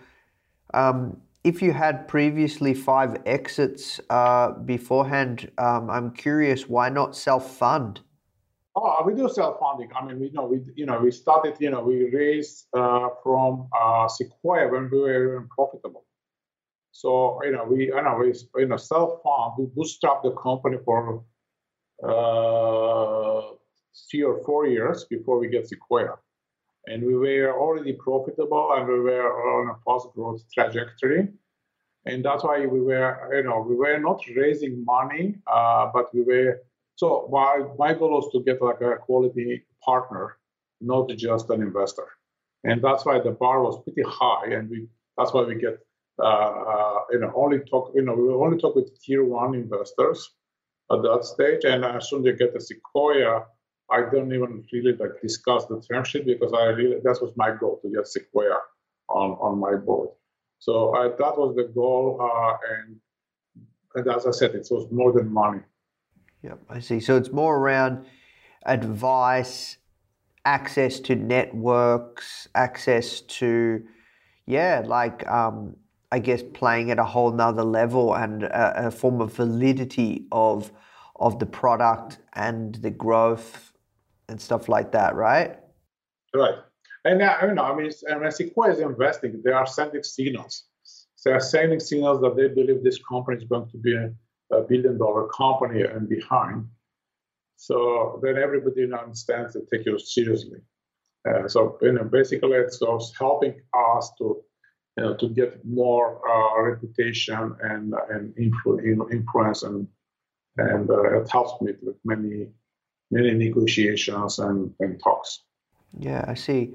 um, 0.74 1.20
if 1.44 1.62
you 1.62 1.72
had 1.72 2.06
previously 2.06 2.74
five 2.74 3.16
exits 3.26 4.00
uh, 4.10 4.52
beforehand, 4.52 5.50
um, 5.58 5.90
I'm 5.90 6.12
curious 6.12 6.68
why 6.68 6.88
not 6.88 7.16
self 7.16 7.56
fund? 7.56 8.00
Oh, 8.74 9.02
we 9.04 9.14
do 9.14 9.28
self 9.28 9.58
funding. 9.58 9.90
I 9.94 10.04
mean, 10.04 10.20
we 10.20 10.30
know 10.30 10.46
we 10.46 10.60
you 10.74 10.86
know 10.86 11.00
we 11.00 11.10
started 11.10 11.56
you 11.60 11.70
know 11.70 11.82
we 11.82 12.08
raised 12.10 12.66
uh, 12.74 13.08
from 13.22 13.68
uh, 13.78 14.08
Sequoia 14.08 14.68
when 14.68 14.88
we 14.90 15.00
were 15.00 15.34
even 15.36 15.48
profitable. 15.48 16.04
So 16.92 17.40
you 17.44 17.52
know 17.52 17.64
we 17.64 17.86
you 17.86 18.02
know 18.02 18.16
we 18.20 18.34
you 18.62 18.68
know 18.68 18.76
self 18.76 19.22
fund 19.22 19.52
we 19.58 19.66
bootstrap 19.74 20.22
the 20.22 20.32
company 20.32 20.78
for 20.84 21.24
uh, 22.04 23.42
three 24.10 24.22
or 24.22 24.42
four 24.44 24.66
years 24.66 25.04
before 25.04 25.38
we 25.38 25.48
get 25.48 25.68
Sequoia, 25.68 26.14
and 26.86 27.02
we 27.04 27.14
were 27.16 27.58
already 27.58 27.94
profitable 27.94 28.72
and 28.76 28.86
we 28.88 29.00
were 29.00 29.28
on 29.60 29.70
a 29.70 29.76
fast 29.84 30.08
growth 30.14 30.42
trajectory, 30.52 31.28
and 32.06 32.24
that's 32.24 32.44
why 32.44 32.66
we 32.66 32.80
were 32.80 33.36
you 33.36 33.42
know 33.44 33.60
we 33.68 33.74
were 33.76 33.98
not 33.98 34.20
raising 34.36 34.84
money, 34.84 35.36
uh, 35.46 35.90
but 35.94 36.14
we 36.14 36.22
were. 36.22 36.60
So 36.96 37.28
my 37.32 37.64
my 37.78 37.94
goal 37.94 38.10
was 38.12 38.30
to 38.32 38.42
get 38.44 38.60
like 38.62 38.82
a 38.82 38.96
quality 38.98 39.64
partner, 39.84 40.36
not 40.80 41.08
just 41.10 41.48
an 41.50 41.62
investor, 41.62 42.08
and 42.64 42.82
that's 42.82 43.06
why 43.06 43.18
the 43.20 43.30
bar 43.32 43.62
was 43.62 43.82
pretty 43.82 44.02
high, 44.06 44.52
and 44.52 44.68
we 44.70 44.88
that's 45.16 45.32
why 45.32 45.42
we 45.44 45.54
get 45.56 45.78
you 46.18 47.18
know 47.20 47.32
only 47.34 47.60
talk 47.60 47.92
you 47.94 48.02
know 48.02 48.14
we 48.14 48.28
only 48.28 48.58
talk 48.58 48.74
with 48.74 49.00
tier 49.00 49.24
one 49.24 49.54
investors 49.54 50.30
at 50.92 51.02
that 51.02 51.24
stage. 51.24 51.64
And 51.64 51.84
as 51.84 52.08
soon 52.08 52.20
as 52.20 52.26
you 52.26 52.36
get 52.36 52.56
a 52.56 52.60
Sequoia, 52.60 53.44
I 53.90 54.02
don't 54.12 54.32
even 54.32 54.64
really 54.72 54.96
like 54.96 55.20
discuss 55.20 55.66
the 55.66 55.80
term 55.80 56.04
sheet 56.04 56.26
because 56.26 56.52
I 56.52 56.66
really 56.66 56.96
that 57.02 57.18
was 57.20 57.32
my 57.36 57.50
goal 57.58 57.78
to 57.82 57.90
get 57.90 58.06
Sequoia 58.06 58.58
on 59.08 59.32
on 59.32 59.58
my 59.58 59.76
board. 59.76 60.10
So 60.58 60.94
I, 60.94 61.08
that 61.08 61.36
was 61.36 61.56
the 61.56 61.64
goal, 61.74 62.18
uh, 62.20 62.56
and 62.74 63.00
and 63.94 64.08
as 64.08 64.26
I 64.26 64.30
said, 64.30 64.54
it 64.54 64.66
was 64.70 64.90
more 64.90 65.12
than 65.12 65.32
money. 65.32 65.60
Yep, 66.42 66.60
I 66.70 66.80
see. 66.80 67.00
So 67.00 67.16
it's 67.16 67.32
more 67.32 67.56
around 67.56 68.06
advice, 68.64 69.76
access 70.44 71.00
to 71.00 71.14
networks, 71.14 72.48
access 72.54 73.20
to, 73.22 73.82
yeah, 74.46 74.82
like 74.84 75.26
um, 75.28 75.76
I 76.12 76.18
guess 76.18 76.42
playing 76.42 76.90
at 76.90 76.98
a 76.98 77.04
whole 77.04 77.32
nother 77.32 77.64
level 77.64 78.14
and 78.14 78.42
a, 78.42 78.88
a 78.88 78.90
form 78.90 79.22
of 79.22 79.32
validity 79.32 80.26
of 80.30 80.70
of 81.16 81.38
the 81.38 81.46
product 81.46 82.18
and 82.34 82.74
the 82.76 82.90
growth 82.90 83.72
and 84.28 84.38
stuff 84.40 84.68
like 84.68 84.92
that, 84.92 85.14
right? 85.14 85.58
Right. 86.34 86.56
And 87.06 87.22
uh, 87.22 87.38
you 87.42 87.54
know, 87.54 87.64
I 87.64 87.74
mean, 87.74 87.90
when 88.20 88.30
Sequoia 88.30 88.72
is 88.72 88.80
investing, 88.80 89.40
they 89.42 89.52
are 89.52 89.66
sending 89.66 90.02
signals. 90.02 90.64
They 91.24 91.32
are 91.32 91.40
sending 91.40 91.80
signals 91.80 92.20
that 92.20 92.36
they 92.36 92.48
believe 92.48 92.84
this 92.84 93.00
company 93.08 93.38
is 93.38 93.44
going 93.44 93.70
to 93.70 93.78
be 93.78 93.94
a, 93.94 94.12
a 94.54 94.62
billion 94.62 94.98
dollar 94.98 95.28
company 95.28 95.82
and 95.82 96.08
behind. 96.08 96.66
So 97.56 98.20
then 98.22 98.36
everybody 98.36 98.82
understands 98.92 99.54
they 99.54 99.60
take 99.70 99.86
you 99.86 99.98
seriously. 99.98 100.58
Uh, 101.26 101.48
so 101.48 101.78
you 101.80 101.92
know, 101.92 102.04
basically, 102.04 102.52
it's 102.52 102.82
helping 103.18 103.62
us 103.72 104.12
to 104.18 104.42
you 104.96 105.02
know 105.02 105.16
to 105.16 105.28
get 105.28 105.64
more 105.64 106.20
uh, 106.28 106.62
reputation 106.62 107.56
and 107.62 107.94
and 108.10 108.34
influ- 108.36 109.10
influence 109.10 109.62
and 109.62 109.86
and 110.56 110.90
uh, 110.90 111.20
it 111.20 111.30
helps 111.30 111.60
me 111.62 111.72
with 111.82 111.96
many 112.04 112.48
many 113.10 113.32
negotiations 113.34 114.38
and, 114.38 114.72
and 114.80 115.00
talks. 115.02 115.44
Yeah, 115.98 116.24
I 116.26 116.34
see. 116.34 116.74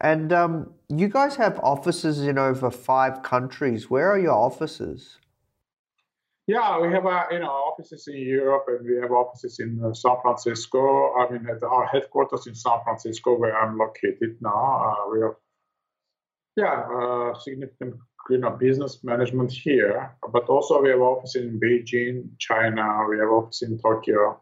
And 0.00 0.32
um, 0.32 0.70
you 0.88 1.08
guys 1.08 1.36
have 1.36 1.58
offices 1.62 2.20
in 2.20 2.38
over 2.38 2.70
five 2.70 3.22
countries. 3.22 3.90
Where 3.90 4.10
are 4.10 4.18
your 4.18 4.34
offices? 4.34 5.18
Yeah, 6.46 6.80
we 6.80 6.92
have 6.92 7.06
uh, 7.06 7.24
you 7.30 7.38
know 7.38 7.46
offices 7.46 8.08
in 8.08 8.16
Europe 8.16 8.64
and 8.68 8.84
we 8.84 8.96
have 8.96 9.12
offices 9.12 9.60
in 9.60 9.80
uh, 9.84 9.92
San 9.92 10.16
Francisco. 10.22 11.14
I 11.14 11.30
mean, 11.30 11.46
at 11.48 11.62
our 11.62 11.86
headquarters 11.86 12.46
in 12.46 12.54
San 12.54 12.78
Francisco, 12.84 13.38
where 13.38 13.56
I'm 13.56 13.78
located 13.78 14.36
now, 14.40 14.96
uh, 14.98 15.10
we 15.12 15.20
have 15.20 15.36
yeah 16.60 16.76
uh, 16.98 17.38
significant 17.38 17.94
you 18.30 18.38
know 18.38 18.50
business 18.50 19.02
management 19.02 19.50
here, 19.50 20.16
but 20.32 20.44
also 20.44 20.80
we 20.82 20.90
have 20.90 21.00
offices 21.00 21.42
in 21.42 21.60
Beijing, 21.60 22.28
China. 22.38 23.06
We 23.08 23.18
have 23.18 23.30
office 23.30 23.62
in 23.62 23.78
Tokyo. 23.78 24.40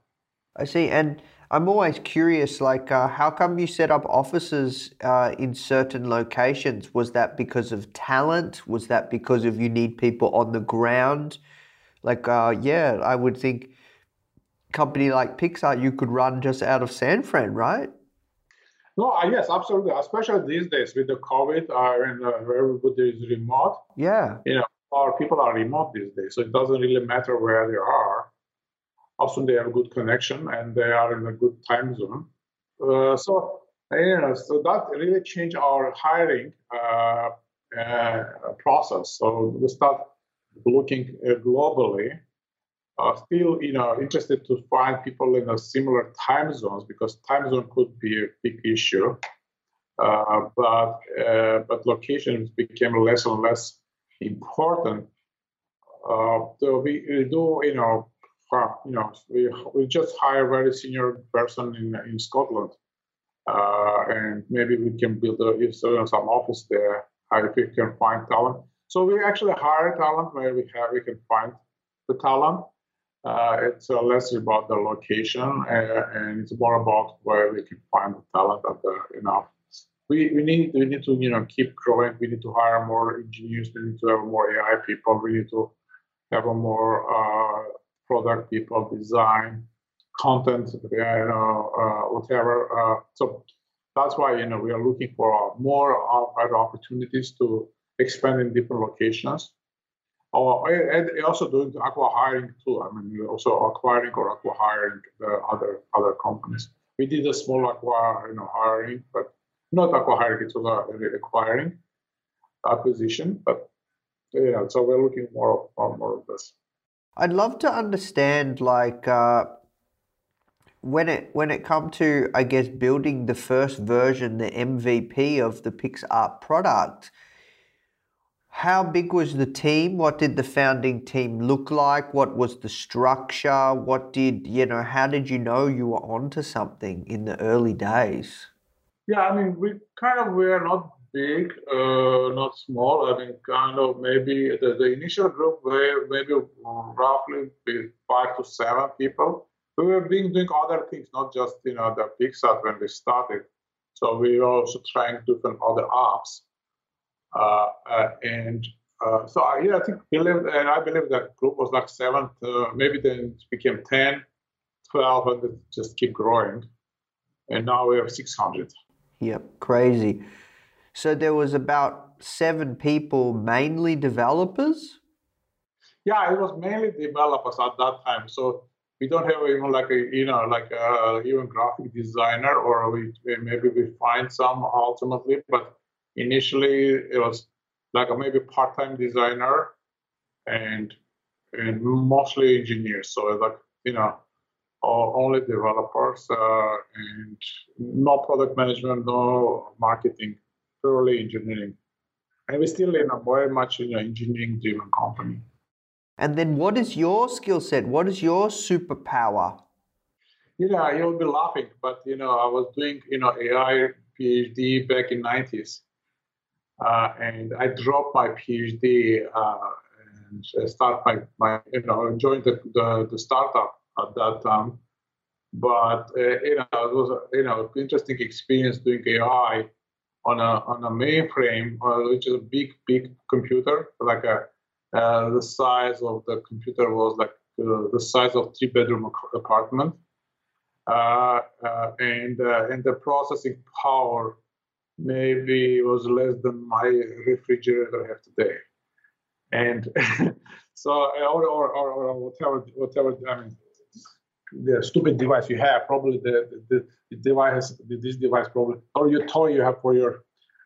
I 0.57 0.65
see, 0.65 0.89
and 0.89 1.23
I'm 1.51 1.69
always 1.69 1.99
curious, 2.01 2.61
like, 2.61 2.91
uh, 2.91 3.09
how 3.09 3.31
come 3.31 3.59
you 3.59 3.67
set 3.67 3.91
up 3.91 4.05
offices 4.07 4.95
uh, 5.03 5.35
in 5.39 5.55
certain 5.55 6.11
locations? 6.11 6.93
Was 6.93 7.13
that 7.13 7.37
because 7.37 7.73
of 7.73 7.93
talent? 7.93 8.67
Was 8.67 8.89
that 8.89 9.11
because 9.11 9.45
of 9.45 9.61
you 9.61 9.69
need 9.69 9.97
people 9.97 10.35
on 10.35 10.53
the 10.53 10.61
ground? 10.61 11.39
Like, 12.03 12.29
uh, 12.29 12.55
yeah, 12.61 12.99
I 13.03 13.15
would 13.15 13.37
think 13.37 13.71
company 14.73 15.11
like 15.11 15.39
PicsArt 15.39 15.81
you 15.83 15.93
could 15.93 16.11
run 16.11 16.43
just 16.43 16.63
out 16.63 16.83
of 16.83 16.91
San 16.93 17.23
Fran, 17.23 17.55
right? 17.55 17.91
No, 18.99 19.13
uh, 19.13 19.31
yes, 19.31 19.49
absolutely. 19.49 19.93
Especially 19.93 20.45
these 20.45 20.69
days 20.69 20.93
with 20.97 21.07
the 21.07 21.15
COVID, 21.15 21.71
uh, 21.71 22.03
and 22.03 22.25
uh, 22.25 22.33
everybody 22.41 23.11
is 23.11 23.31
remote. 23.31 23.79
Yeah. 23.97 24.39
You 24.45 24.57
know, 24.57 24.65
our 24.91 25.17
people 25.17 25.41
are 25.41 25.55
remote 25.55 25.93
these 25.95 26.13
days, 26.17 26.35
so 26.35 26.43
it 26.43 26.51
doesn't 26.51 26.81
really 26.81 27.07
matter 27.07 27.39
where 27.39 27.71
they 27.71 27.77
are. 27.77 28.33
Often 29.21 29.47
they 29.47 29.53
have 29.53 29.69
a 29.69 29.71
good 29.71 29.93
connection 29.93 30.49
and 30.49 30.75
they 30.75 30.91
are 31.01 31.17
in 31.17 31.27
a 31.29 31.33
good 31.33 31.57
time 31.69 31.95
zone. 31.95 32.27
Uh, 32.83 33.17
so, 33.17 33.61
you 33.93 34.21
know, 34.21 34.35
so 34.35 34.63
that 34.65 34.87
really 34.91 35.21
changed 35.23 35.57
our 35.57 35.93
hiring 35.97 36.53
uh, 36.75 37.29
uh, 37.81 38.25
process. 38.59 39.17
So 39.19 39.57
we 39.61 39.69
start 39.69 40.01
looking 40.67 41.17
globally 41.47 42.19
uh, 42.99 43.15
still 43.17 43.63
you 43.63 43.73
know 43.73 44.01
interested 44.01 44.45
to 44.47 44.65
find 44.69 45.03
people 45.05 45.37
in 45.37 45.49
a 45.51 45.57
similar 45.57 46.13
time 46.27 46.53
zones 46.53 46.85
because 46.85 47.17
time 47.29 47.49
zone 47.51 47.69
could 47.75 47.99
be 48.01 48.25
a 48.25 48.27
big 48.43 48.61
issue. 48.65 49.17
Uh, 50.03 50.49
but 50.57 51.01
uh, 51.27 51.59
but 51.69 51.87
locations 51.87 52.51
became 52.51 52.97
less 53.05 53.27
and 53.27 53.41
less 53.41 53.79
important. 54.21 55.07
Uh, 56.09 56.39
so 56.59 56.79
we, 56.79 57.05
we, 57.09 57.25
do 57.25 57.61
you 57.65 57.75
know 57.75 58.09
you 58.85 58.93
know 58.93 59.13
we, 59.29 59.49
we 59.75 59.87
just 59.87 60.15
hire 60.21 60.47
a 60.47 60.51
very 60.51 60.73
senior 60.73 61.21
person 61.33 61.75
in 61.77 61.95
in 62.11 62.19
Scotland. 62.19 62.71
Uh, 63.49 64.05
and 64.11 64.45
maybe 64.51 64.77
we 64.77 64.91
can 64.99 65.19
build 65.19 65.41
a, 65.41 65.73
some 65.73 66.29
office 66.29 66.67
there 66.69 67.05
if 67.33 67.57
we 67.57 67.67
can 67.69 67.97
find 67.99 68.27
talent. 68.29 68.59
So 68.89 69.05
we 69.05 69.25
actually 69.25 69.55
hire 69.57 69.97
talent 69.97 70.35
where 70.35 70.55
we 70.55 70.71
have 70.75 70.91
we 70.93 71.01
can 71.01 71.19
find 71.29 71.53
the 72.09 72.15
talent 72.19 72.67
uh, 73.25 73.57
it's 73.63 73.91
uh, 73.91 74.01
less 74.01 74.35
about 74.35 74.69
the 74.69 74.75
location 74.75 75.43
uh, 75.43 76.03
and 76.15 76.41
it's 76.41 76.53
more 76.59 76.81
about 76.83 77.19
where 77.23 77.53
we 77.53 77.63
can 77.63 77.81
find 77.91 78.15
the 78.15 78.23
talent 78.35 78.63
at 78.69 78.81
the 78.83 79.21
know. 79.23 79.47
We, 80.09 80.33
we 80.35 80.43
need 80.43 80.71
we 80.73 80.87
need 80.87 81.05
to 81.05 81.19
you 81.21 81.31
know 81.31 81.45
keep 81.45 81.75
growing. 81.75 82.15
We 82.21 82.29
need 82.29 82.43
to 82.43 82.55
hire 82.57 82.87
more 82.87 83.19
engineers. 83.19 83.71
We 83.75 83.83
need 83.83 83.99
to 84.01 84.07
have 84.09 84.21
more 84.21 84.51
ai 84.51 84.77
people. 84.87 85.21
We 85.23 85.33
need 85.33 85.51
to 85.51 85.71
have 86.33 86.45
more 86.45 86.93
uh, 87.13 87.65
product 88.07 88.51
people 88.51 88.89
design 88.97 89.65
content 90.21 90.71
you 90.91 90.99
know 90.99 91.73
uh, 91.79 92.03
whatever 92.15 92.55
uh, 92.79 93.01
so 93.15 93.45
that's 93.95 94.19
why 94.19 94.37
you 94.39 94.47
know 94.47 94.59
we 94.59 94.73
are 94.73 94.85
looking 94.85 95.13
for 95.17 95.55
more 95.59 95.91
opportunities 96.57 97.33
to 97.39 97.69
expand 97.99 98.41
in 98.41 98.53
different 98.53 98.83
locations 98.83 99.53
Oh, 100.33 100.67
and 100.67 101.09
also 101.25 101.51
doing 101.51 101.73
acqui-hiring 101.73 102.53
too. 102.63 102.83
I 102.83 102.93
mean, 102.93 103.27
also 103.27 103.59
acquiring 103.61 104.13
or 104.13 104.37
acqui-hiring 104.37 105.01
the 105.19 105.41
other 105.51 105.81
other 105.97 106.15
companies. 106.23 106.69
We 106.99 107.07
did 107.07 107.27
a 107.27 107.33
small 107.33 107.67
aqua 107.67 108.29
you 108.29 108.35
know, 108.35 108.51
hiring, 108.53 109.05
but 109.13 109.33
not 109.73 109.91
acqui-hiring. 109.91 110.49
It 110.49 110.53
was 110.55 110.67
a 110.67 111.17
acquiring 111.17 111.79
acquisition, 112.71 113.41
but 113.45 113.71
yeah. 114.33 114.69
So 114.69 114.83
we're 114.83 115.03
looking 115.03 115.29
more 115.33 115.71
more, 115.79 115.97
more 115.97 116.19
of 116.19 116.27
this. 116.27 116.53
I'd 117.17 117.33
love 117.33 117.59
to 117.61 117.73
understand, 117.73 118.61
like, 118.61 119.09
uh, 119.09 119.47
when 120.83 121.09
it 121.09 121.31
when 121.33 121.51
it 121.51 121.65
come 121.65 121.91
to 121.93 122.31
I 122.35 122.43
guess 122.45 122.69
building 122.69 123.27
the 123.27 123.35
first 123.35 123.79
version, 123.79 124.39
the 124.39 124.51
MVP 124.51 125.41
of 125.41 125.63
the 125.63 125.73
PicsArt 125.73 126.43
product, 126.43 127.11
how 128.49 128.83
big 128.83 129.13
was 129.13 129.35
the 129.35 129.47
team? 129.47 129.99
What 129.99 130.19
did 130.19 130.37
the 130.37 130.43
founding 130.43 131.05
team 131.05 131.41
look 131.41 131.71
like? 131.71 132.13
What 132.13 132.37
was 132.37 132.59
the 132.59 132.69
structure? 132.69 133.75
What 133.75 134.13
did 134.13 134.47
you 134.47 134.67
know? 134.67 134.83
How 134.83 135.07
did 135.07 135.31
you 135.31 135.39
know 135.39 135.67
you 135.67 135.89
were 135.89 136.03
onto 136.03 136.43
something 136.43 137.07
in 137.07 137.25
the 137.25 137.39
early 137.41 137.75
days? 137.75 138.47
Yeah, 139.07 139.21
I 139.21 139.37
mean, 139.37 139.59
we 139.59 139.75
kind 139.99 140.19
of 140.19 140.35
were 140.35 140.61
not 140.63 140.91
big, 141.13 141.53
uh, 141.73 142.29
not 142.35 142.53
small. 142.59 143.15
I 143.15 143.19
mean, 143.19 143.35
kind 143.49 143.79
of 143.79 144.01
maybe 144.01 144.51
the, 144.61 144.77
the 144.79 144.93
initial 144.93 145.29
group 145.29 145.61
were 145.65 146.07
maybe 146.09 146.35
roughly 146.65 147.51
five 148.09 148.37
to 148.37 148.45
seven 148.45 148.89
people 148.99 149.49
we 149.79 149.87
were 149.87 150.01
being 150.01 150.33
doing 150.33 150.49
other 150.65 150.87
things, 150.91 151.09
not 151.15 151.33
just 151.33 151.55
you 151.65 151.75
know 151.75 151.95
the 151.97 152.11
PicsArt 152.21 152.65
when 152.65 152.75
we 152.81 152.89
started. 152.89 153.43
So 153.95 154.17
we 154.17 154.39
were 154.39 154.49
also 154.49 154.81
trying 154.93 155.19
different 155.27 155.59
other 155.65 155.85
apps, 155.85 156.41
Uh, 157.35 157.67
uh, 157.91 158.09
and 158.23 158.67
uh, 159.05 159.27
so 159.27 159.43
I, 159.43 159.61
yeah, 159.65 159.77
I 159.77 159.81
think 159.85 160.01
believe, 160.11 160.47
and 160.47 160.69
I 160.69 160.81
believe 160.81 161.09
that 161.11 161.37
group 161.37 161.57
was 161.57 161.71
like 161.73 161.89
seven, 161.89 162.29
uh, 162.43 162.67
maybe 162.75 163.01
then 163.01 163.37
it 163.37 163.45
became 163.51 163.83
10, 163.89 164.25
12, 164.91 165.27
and 165.29 165.45
it 165.45 165.51
just 165.73 165.97
keep 165.97 166.13
growing, 166.13 166.65
and 167.49 167.67
now 167.67 167.89
we 167.89 167.97
have 167.99 168.11
600. 168.11 168.73
Yep, 169.21 169.61
crazy. 169.61 170.23
So 170.95 171.15
there 171.15 171.35
was 171.35 171.55
about 171.55 172.15
seven 172.21 172.75
people, 172.75 173.33
mainly 173.35 173.95
developers. 173.95 174.99
Yeah, 176.05 176.33
it 176.33 176.41
was 176.41 176.59
mainly 176.59 176.91
developers 176.91 177.57
at 177.61 177.73
that 177.79 177.99
time. 178.05 178.29
So 178.29 178.65
we 179.01 179.09
don't 179.09 179.25
have 179.25 179.49
even 179.49 179.71
like 179.71 179.91
a 179.91 180.09
you 180.13 180.25
know 180.25 180.45
like 180.45 180.71
a 180.71 181.23
even 181.25 181.47
graphic 181.47 181.93
designer 181.95 182.55
or 182.55 182.91
we 182.91 183.13
maybe 183.25 183.69
we 183.69 183.91
find 183.99 184.33
some 184.33 184.65
ultimately 184.65 185.37
but 185.49 185.79
initially 186.21 186.77
it 187.15 187.21
was 187.27 187.49
like 187.95 188.11
a 188.11 188.17
maybe 188.17 188.41
part-time 188.41 188.97
designer 188.97 189.69
and 190.47 190.95
and 191.53 191.83
mostly 191.83 192.59
engineers 192.59 193.11
so 193.11 193.27
like 193.45 193.59
you 193.85 193.93
know 193.93 194.17
only 194.83 195.41
developers 195.41 196.27
uh, 196.31 196.77
and 196.95 197.37
no 197.79 198.19
product 198.19 198.57
management 198.57 199.07
no 199.07 199.73
marketing 199.81 200.37
purely 200.81 201.19
engineering 201.21 201.75
and 202.49 202.59
we're 202.59 202.67
still 202.67 202.95
in 202.95 203.09
a 203.11 203.19
very 203.31 203.51
much 203.51 203.79
you 203.79 203.91
know 203.91 203.99
engineering 203.99 204.61
driven 204.63 204.91
company 204.99 205.41
and 206.19 206.37
then 206.37 206.57
what 206.57 206.77
is 206.77 206.97
your 206.97 207.29
skill 207.29 207.61
set? 207.61 207.87
What 207.87 208.09
is 208.09 208.21
your 208.21 208.49
superpower? 208.49 209.63
Yeah, 210.59 210.97
you'll 210.97 211.17
be 211.17 211.25
laughing, 211.25 211.69
but 211.81 212.03
you 212.05 212.17
know, 212.17 212.31
I 212.31 212.47
was 212.47 212.75
doing 212.77 213.01
you 213.09 213.19
know 213.19 213.33
AI 213.41 213.91
PhD 214.21 214.89
back 214.89 215.13
in 215.13 215.23
90s, 215.23 215.83
uh, 215.87 215.88
and 216.81 217.55
I 217.59 217.69
dropped 217.69 218.15
my 218.15 218.29
PhD 218.29 219.27
uh, 219.35 219.59
and 220.31 220.45
start 220.71 221.03
my, 221.05 221.17
my 221.39 221.61
you 221.73 221.83
know 221.83 222.17
joined 222.17 222.45
the, 222.45 222.61
the, 222.75 223.09
the 223.11 223.19
startup 223.19 223.81
at 223.99 224.15
that 224.15 224.41
time. 224.45 224.79
But 225.53 226.11
uh, 226.17 226.41
you 226.43 226.57
know, 226.57 226.67
it 226.73 226.95
was 226.95 227.29
you 227.33 227.45
know 227.45 227.71
interesting 227.77 228.17
experience 228.21 228.79
doing 228.79 229.03
AI 229.07 229.65
on 230.25 230.41
a 230.41 230.63
on 230.67 230.85
a 230.85 230.91
mainframe, 230.91 231.79
uh, 231.83 232.11
which 232.11 232.27
is 232.27 232.35
a 232.35 232.39
big 232.39 232.71
big 232.87 233.15
computer 233.31 233.89
like 234.01 234.25
a 234.25 234.47
uh, 234.97 235.31
the 235.31 235.43
size 235.43 236.01
of 236.03 236.23
the 236.27 236.43
computer 236.49 236.95
was 236.95 237.17
like 237.19 237.31
uh, 237.61 237.89
the 237.93 238.01
size 238.01 238.35
of 238.35 238.55
three 238.59 238.69
bedroom 238.69 239.11
apartment. 239.35 239.95
Uh, 240.87 241.41
uh 241.63 241.93
and 241.99 242.41
uh, 242.41 242.69
and 242.71 242.83
the 242.83 242.95
processing 242.95 243.63
power 243.83 244.39
maybe 244.99 245.79
it 245.79 245.87
was 245.87 246.07
less 246.07 246.35
than 246.43 246.67
my 246.69 246.87
refrigerator 247.27 248.07
have 248.09 248.23
today. 248.23 248.57
And 249.53 249.89
so, 250.75 250.93
uh, 250.93 251.27
or, 251.27 251.47
or, 251.47 251.71
or, 251.71 251.93
or, 251.93 252.15
whatever, 252.19 252.67
whatever, 252.75 253.17
I 253.29 253.41
mean, 253.41 253.57
the 254.53 254.83
stupid 254.83 255.19
device 255.19 255.49
you 255.49 255.59
have, 255.59 255.87
probably 255.87 256.19
the, 256.19 256.63
the, 256.69 256.87
the 257.11 257.17
device, 257.17 257.75
this 257.89 258.17
device 258.17 258.47
probably, 258.53 258.77
or 258.95 259.09
your 259.09 259.27
toy 259.27 259.49
you 259.49 259.63
have 259.63 259.81
for 259.81 259.95
your, 259.95 260.25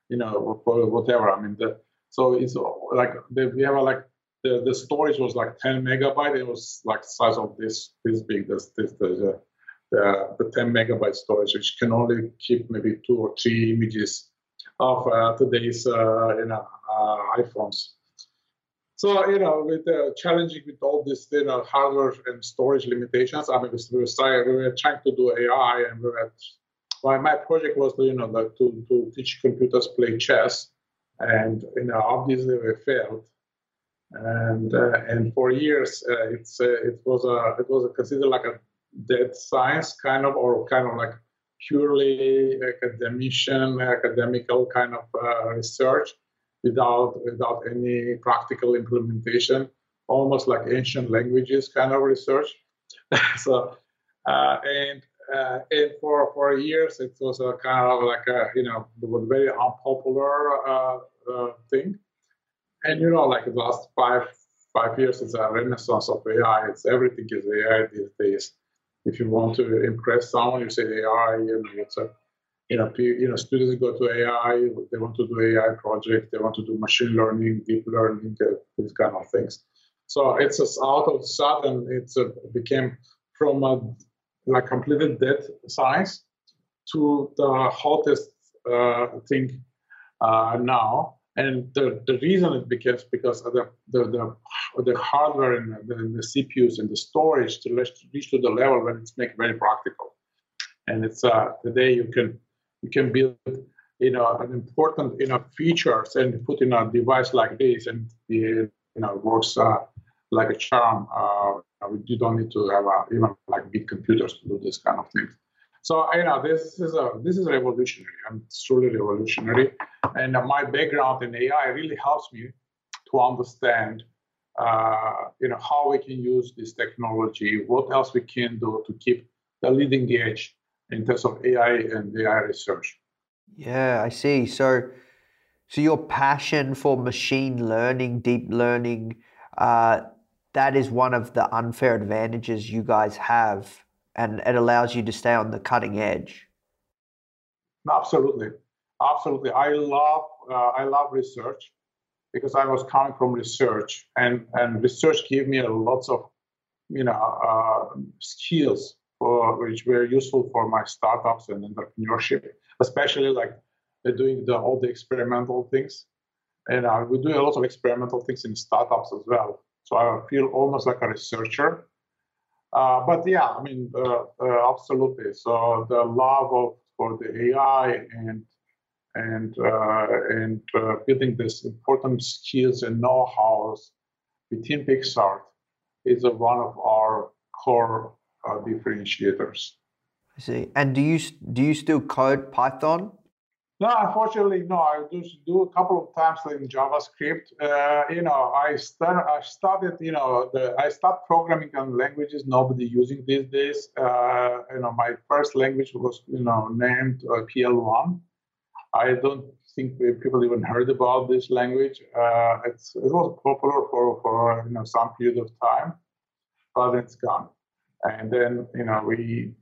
you 0.09 0.17
know, 0.17 0.61
for 0.65 0.87
whatever. 0.87 1.31
I 1.31 1.41
mean, 1.41 1.57
the, 1.59 1.79
so 2.11 2.35
it's 2.35 2.55
like 2.93 3.15
we 3.31 3.63
have 3.63 3.75
a, 3.75 3.81
like 3.81 4.05
the, 4.45 4.63
the 4.65 4.75
storage 4.75 5.19
was 5.19 5.35
like 5.35 5.59
10 5.59 5.83
megabyte. 5.83 6.37
It 6.37 6.47
was 6.47 6.81
like 6.85 7.01
size 7.05 7.39
of 7.39 7.57
this 7.57 7.95
this 8.05 8.23
big. 8.23 8.49
This 8.49 8.71
this 8.77 8.93
the 8.99 9.41
the, 9.93 10.35
the 10.39 10.51
10 10.51 10.73
megabyte 10.73 11.15
storage, 11.15 11.55
which 11.55 11.77
can 11.79 11.93
only 11.93 12.31
keep 12.39 12.69
maybe 12.71 12.97
two 13.07 13.17
or 13.19 13.35
three 13.41 13.73
images 13.73 14.31
of 14.81 15.07
uh, 15.07 15.37
today's 15.37 15.87
uh, 15.87 16.37
you 16.39 16.47
know 16.47 16.67
uh, 16.93 17.19
iPhones. 17.39 17.91
So 18.97 19.29
you 19.29 19.39
know, 19.39 19.63
with 19.65 19.87
challenging 20.17 20.63
with 20.67 20.83
all 20.83 21.05
this 21.07 21.29
you 21.31 21.45
know 21.45 21.63
hardware 21.63 22.15
and 22.27 22.45
storage 22.45 22.87
limitations. 22.87 23.49
I 23.49 23.61
mean, 23.63 23.73
we 23.93 23.99
were 24.01 24.07
trying, 24.19 24.47
we 24.47 24.55
were 24.57 24.77
trying 24.77 25.01
to 25.07 25.15
do 25.15 25.37
AI, 25.39 25.85
and 25.91 26.03
we 26.03 26.11
were. 26.11 26.33
My, 27.05 27.19
my 27.19 27.35
project 27.35 27.77
was 27.77 27.95
to, 27.95 28.05
you 28.05 28.15
know 28.15 28.27
like 28.27 28.57
to, 28.59 28.85
to 28.89 29.13
teach 29.15 29.41
computers 29.43 29.89
play 29.97 30.17
chess, 30.19 30.71
and 31.19 31.65
you 31.77 31.85
know 31.85 32.01
obviously 32.01 32.55
we 32.55 32.75
failed 32.87 33.27
and 34.15 34.75
uh, 34.75 34.93
and 35.09 35.33
for 35.35 35.51
years 35.51 36.05
uh, 36.11 36.29
it's 36.29 36.61
uh, 36.61 36.71
it 36.89 37.01
was 37.05 37.25
a 37.25 37.61
it 37.61 37.69
was 37.69 37.85
a 37.85 37.89
considered 37.89 38.29
like 38.29 38.45
a 38.45 38.59
dead 39.07 39.35
science 39.35 39.95
kind 39.95 40.25
of 40.27 40.37
or 40.37 40.67
kind 40.67 40.87
of 40.87 40.97
like 40.97 41.15
purely 41.67 42.59
academician 42.63 43.81
academical 43.81 44.67
kind 44.67 44.95
of 44.95 45.05
uh, 45.23 45.49
research 45.51 46.11
without 46.63 47.21
without 47.25 47.63
any 47.71 48.15
practical 48.17 48.75
implementation 48.75 49.69
almost 50.09 50.49
like 50.49 50.63
ancient 50.69 51.11
languages 51.11 51.69
kind 51.69 51.93
of 51.93 52.03
research 52.03 52.49
so 53.37 53.77
uh, 54.27 54.59
and 54.65 55.03
uh, 55.35 55.61
and 55.71 55.93
for 56.01 56.33
for 56.35 56.59
years 56.59 57.01
it 57.01 57.17
was 57.21 57.41
a 57.41 57.53
kind 57.63 57.87
of 57.91 58.03
like 58.03 58.27
a 58.29 58.51
you 58.55 58.63
know 58.63 58.87
very 59.29 59.49
unpopular 59.49 61.01
thing 61.71 61.99
and 62.85 63.01
you 63.01 63.11
know, 63.11 63.25
like 63.25 63.45
the 63.45 63.53
last 63.53 63.89
five 63.95 64.23
five 64.73 64.99
years, 64.99 65.21
it's 65.23 65.35
a 65.35 65.51
renaissance 65.51 66.09
of 66.09 66.23
AI. 66.27 66.69
It's 66.69 66.87
everything 66.87 67.27
is 67.31 67.45
AI 67.45 67.87
these 67.93 68.11
days. 68.19 68.53
If 69.05 69.19
you 69.19 69.29
want 69.29 69.57
to 69.57 69.83
impress 69.83 70.31
someone, 70.31 70.61
you 70.61 70.71
say 70.71 70.83
AI. 70.83 71.37
You 71.39 71.63
know, 71.63 72.11
you 72.69 72.79
know, 72.79 72.93
you 72.97 73.29
know, 73.29 73.37
students 73.37 73.75
go 73.81 73.97
to 73.99 74.05
AI. 74.11 74.69
They 74.91 74.99
want 74.99 75.17
to 75.17 75.27
do 75.27 75.41
AI 75.41 75.75
project. 75.75 76.33
They 76.33 76.39
want 76.39 76.55
to 76.57 76.65
do 76.65 76.79
machine 76.79 77.09
learning, 77.09 77.63
deep 77.67 77.85
learning, 77.87 78.37
uh, 78.41 78.55
these 78.79 78.93
kind 78.93 79.15
of 79.15 79.29
things. 79.31 79.65
So 80.07 80.37
it's 80.37 80.59
just 80.59 80.79
out 80.83 81.05
of 81.05 81.27
sudden, 81.27 81.89
it's 81.91 82.17
it 82.17 82.55
became 82.55 82.97
from 83.39 83.63
a 83.65 83.81
like 84.47 84.67
completely 84.67 85.17
dead 85.21 85.43
science 85.69 86.25
to 86.93 87.31
the 87.37 87.71
hottest 87.73 88.31
uh, 88.71 89.07
thing 89.29 89.63
uh, 90.21 90.59
now 90.61 91.17
and 91.37 91.73
the, 91.75 92.03
the 92.07 92.19
reason 92.19 92.53
it 92.53 92.69
becomes 92.69 93.05
because 93.05 93.43
the, 93.43 93.71
the, 93.89 94.05
the, 94.05 94.83
the 94.83 94.99
hardware 94.99 95.57
and 95.57 95.89
the, 95.89 95.95
the, 95.95 96.23
CPUs 96.23 96.79
and 96.79 96.91
the 96.91 96.97
storage 96.97 97.61
to 97.61 97.75
reach 97.75 98.31
to 98.31 98.39
the 98.39 98.51
level 98.51 98.85
when 98.85 98.99
it's 98.99 99.17
make 99.17 99.31
very 99.39 99.55
practical. 99.55 100.15
And 100.89 101.05
it's 101.05 101.25
uh, 101.25 101.53
today 101.65 101.95
you 101.95 102.05
can 102.05 102.39
you 102.83 102.91
can 102.91 103.13
build 103.13 103.37
you 103.99 104.11
know 104.11 104.37
an 104.39 104.53
important 104.53 105.15
you 105.21 105.29
know 105.29 105.45
features 105.57 106.17
and 106.17 106.45
put 106.45 106.61
in 106.61 106.73
a 106.73 106.91
device 106.91 107.33
like 107.33 107.57
this 107.59 107.87
and 107.87 108.11
you 108.29 108.71
know 108.97 109.15
works 109.23 109.57
uh, 109.57 109.77
like 110.33 110.51
a 110.51 110.57
charm. 110.57 111.07
Uh, 111.17 111.61
you 112.05 112.19
don't 112.19 112.37
need 112.37 112.51
to 112.51 112.69
have 112.69 112.85
a, 112.85 113.15
even 113.15 113.35
like 113.49 113.71
big 113.71 113.89
computers 113.89 114.35
to 114.39 114.49
do 114.49 114.61
this 114.63 114.79
kind 114.79 114.99
of 114.99 115.11
things. 115.13 115.35
So 115.83 116.07
you 116.15 116.25
know 116.25 116.41
this 116.43 116.79
is 116.79 116.95
a 116.95 117.11
this 117.23 117.37
is 117.39 117.47
revolutionary. 117.47 118.13
it's 118.37 118.63
truly 118.63 118.89
revolutionary. 118.89 119.73
And 120.15 120.33
my 120.33 120.65
background 120.65 121.23
in 121.25 121.35
AI 121.35 121.67
really 121.69 121.97
helps 121.97 122.33
me 122.33 122.51
to 123.11 123.21
understand, 123.21 124.05
uh, 124.59 125.13
you 125.41 125.49
know, 125.49 125.59
how 125.59 125.91
we 125.91 125.99
can 125.99 126.23
use 126.23 126.53
this 126.57 126.73
technology, 126.73 127.65
what 127.67 127.93
else 127.93 128.15
we 128.15 128.21
can 128.21 128.59
do 128.59 128.83
to 128.87 128.93
keep 128.95 129.29
the 129.61 129.71
leading 129.71 130.11
edge 130.17 130.57
in 130.91 131.05
terms 131.07 131.25
of 131.25 131.45
AI 131.45 131.75
and 131.95 132.17
AI 132.17 132.41
research. 132.43 133.01
Yeah, 133.57 134.03
I 134.03 134.09
see. 134.09 134.47
So, 134.47 134.89
so 135.69 135.81
your 135.81 135.99
passion 135.99 136.75
for 136.75 136.97
machine 136.97 137.67
learning, 137.67 138.21
deep 138.21 138.47
learning, 138.51 139.17
uh, 139.59 140.03
that 140.53 140.77
is 140.77 140.91
one 140.91 141.15
of 141.15 141.33
the 141.35 141.53
unfair 141.55 141.95
advantages 141.95 142.71
you 142.71 142.83
guys 142.83 143.17
have, 143.17 143.82
and 144.15 144.41
it 144.47 144.55
allows 144.55 144.95
you 144.95 145.03
to 145.03 145.13
stay 145.13 145.35
on 145.35 145.51
the 145.51 145.61
cutting 145.61 145.99
edge. 145.99 146.47
Absolutely. 147.91 148.49
Absolutely, 149.03 149.51
I 149.51 149.69
love 149.71 150.25
uh, 150.51 150.71
I 150.79 150.85
love 150.85 151.13
research 151.13 151.73
because 152.33 152.55
I 152.55 152.65
was 152.67 152.85
coming 152.85 153.15
from 153.19 153.33
research, 153.33 154.07
and 154.17 154.47
and 154.55 154.83
research 154.83 155.29
gave 155.29 155.49
me 155.49 155.59
a 155.59 155.71
lots 155.71 156.09
of 156.09 156.29
you 156.89 157.05
know 157.05 157.13
uh, 157.13 157.99
skills 158.21 158.97
for 159.19 159.59
which 159.59 159.87
were 159.87 160.05
useful 160.05 160.49
for 160.53 160.69
my 160.69 160.85
startups 160.85 161.49
and 161.49 161.65
entrepreneurship, 161.65 162.45
especially 162.81 163.29
like 163.29 163.53
doing 164.17 164.45
the, 164.45 164.57
all 164.57 164.81
the 164.81 164.89
experimental 164.89 165.69
things. 165.71 166.07
And 166.69 166.87
uh, 166.87 167.05
we 167.09 167.19
do 167.19 167.29
a 167.29 167.43
lot 167.43 167.57
of 167.57 167.65
experimental 167.65 168.21
things 168.21 168.45
in 168.45 168.55
startups 168.57 169.13
as 169.13 169.23
well. 169.27 169.63
So 169.85 169.97
I 169.97 170.21
feel 170.29 170.47
almost 170.47 170.87
like 170.87 171.03
a 171.03 171.09
researcher. 171.09 171.87
Uh, 172.73 173.05
but 173.07 173.27
yeah, 173.27 173.49
I 173.49 173.63
mean, 173.63 173.93
uh, 173.95 174.25
uh 174.41 174.73
absolutely. 174.73 175.35
So 175.35 175.87
the 175.89 176.03
love 176.03 176.53
of 176.53 176.77
for 176.97 177.19
the 177.21 177.53
AI 177.53 177.99
and 178.13 178.43
and 179.15 179.55
uh, 179.59 180.07
and 180.31 180.61
building 181.07 181.37
this 181.37 181.65
important 181.65 182.23
skills 182.23 182.83
and 182.83 183.01
know-hows 183.01 183.93
within 184.51 184.85
Picsart 184.87 185.41
is 186.05 186.25
one 186.25 186.59
of 186.59 186.79
our 186.79 187.31
core 187.65 188.15
differentiators. 188.47 189.73
I 190.37 190.41
see. 190.41 190.69
And 190.75 190.95
do 190.95 191.01
you 191.01 191.19
do 191.53 191.63
you 191.63 191.75
still 191.75 192.01
code 192.01 192.53
Python? 192.53 193.13
No, 193.83 193.93
unfortunately, 193.99 194.63
no. 194.63 194.79
I 194.79 195.03
just 195.13 195.45
do 195.45 195.63
a 195.63 195.69
couple 195.71 195.97
of 196.01 196.15
times 196.15 196.39
in 196.55 196.69
JavaScript. 196.69 197.47
Uh, 197.61 198.05
you 198.15 198.23
know, 198.23 198.53
I 198.55 198.77
start, 198.77 199.27
I 199.29 199.41
started, 199.43 199.95
you 199.99 200.13
know, 200.13 200.51
the, 200.53 200.77
I 200.79 200.89
start 200.89 201.27
programming 201.27 201.71
on 201.75 201.99
languages 201.99 202.45
nobody 202.47 202.85
using 202.87 203.25
these 203.27 203.47
days. 203.47 203.89
Uh, 204.01 204.59
you 204.73 204.83
know, 204.83 204.93
my 204.93 205.15
first 205.29 205.57
language 205.57 205.91
was, 205.97 206.23
you 206.29 206.45
know, 206.45 206.69
named 206.69 207.25
uh, 207.29 207.43
PL1. 207.51 208.21
I 208.95 209.15
don't 209.15 209.47
think 209.75 209.99
people 210.23 210.45
even 210.45 210.63
heard 210.63 210.89
about 210.89 211.29
this 211.29 211.51
language. 211.51 212.01
Uh, 212.17 212.59
it's, 212.67 212.95
it 212.95 213.13
was 213.13 213.37
popular 213.43 213.89
for, 213.91 214.21
for 214.23 214.65
you 214.65 214.75
know 214.75 214.85
some 214.85 215.11
period 215.19 215.39
of 215.39 215.51
time, 215.61 215.95
but 216.77 216.95
it's 216.95 217.17
gone. 217.17 217.49
And 218.05 218.31
then 218.31 218.69
you 218.77 218.85
know 218.85 219.03
we 219.05 219.55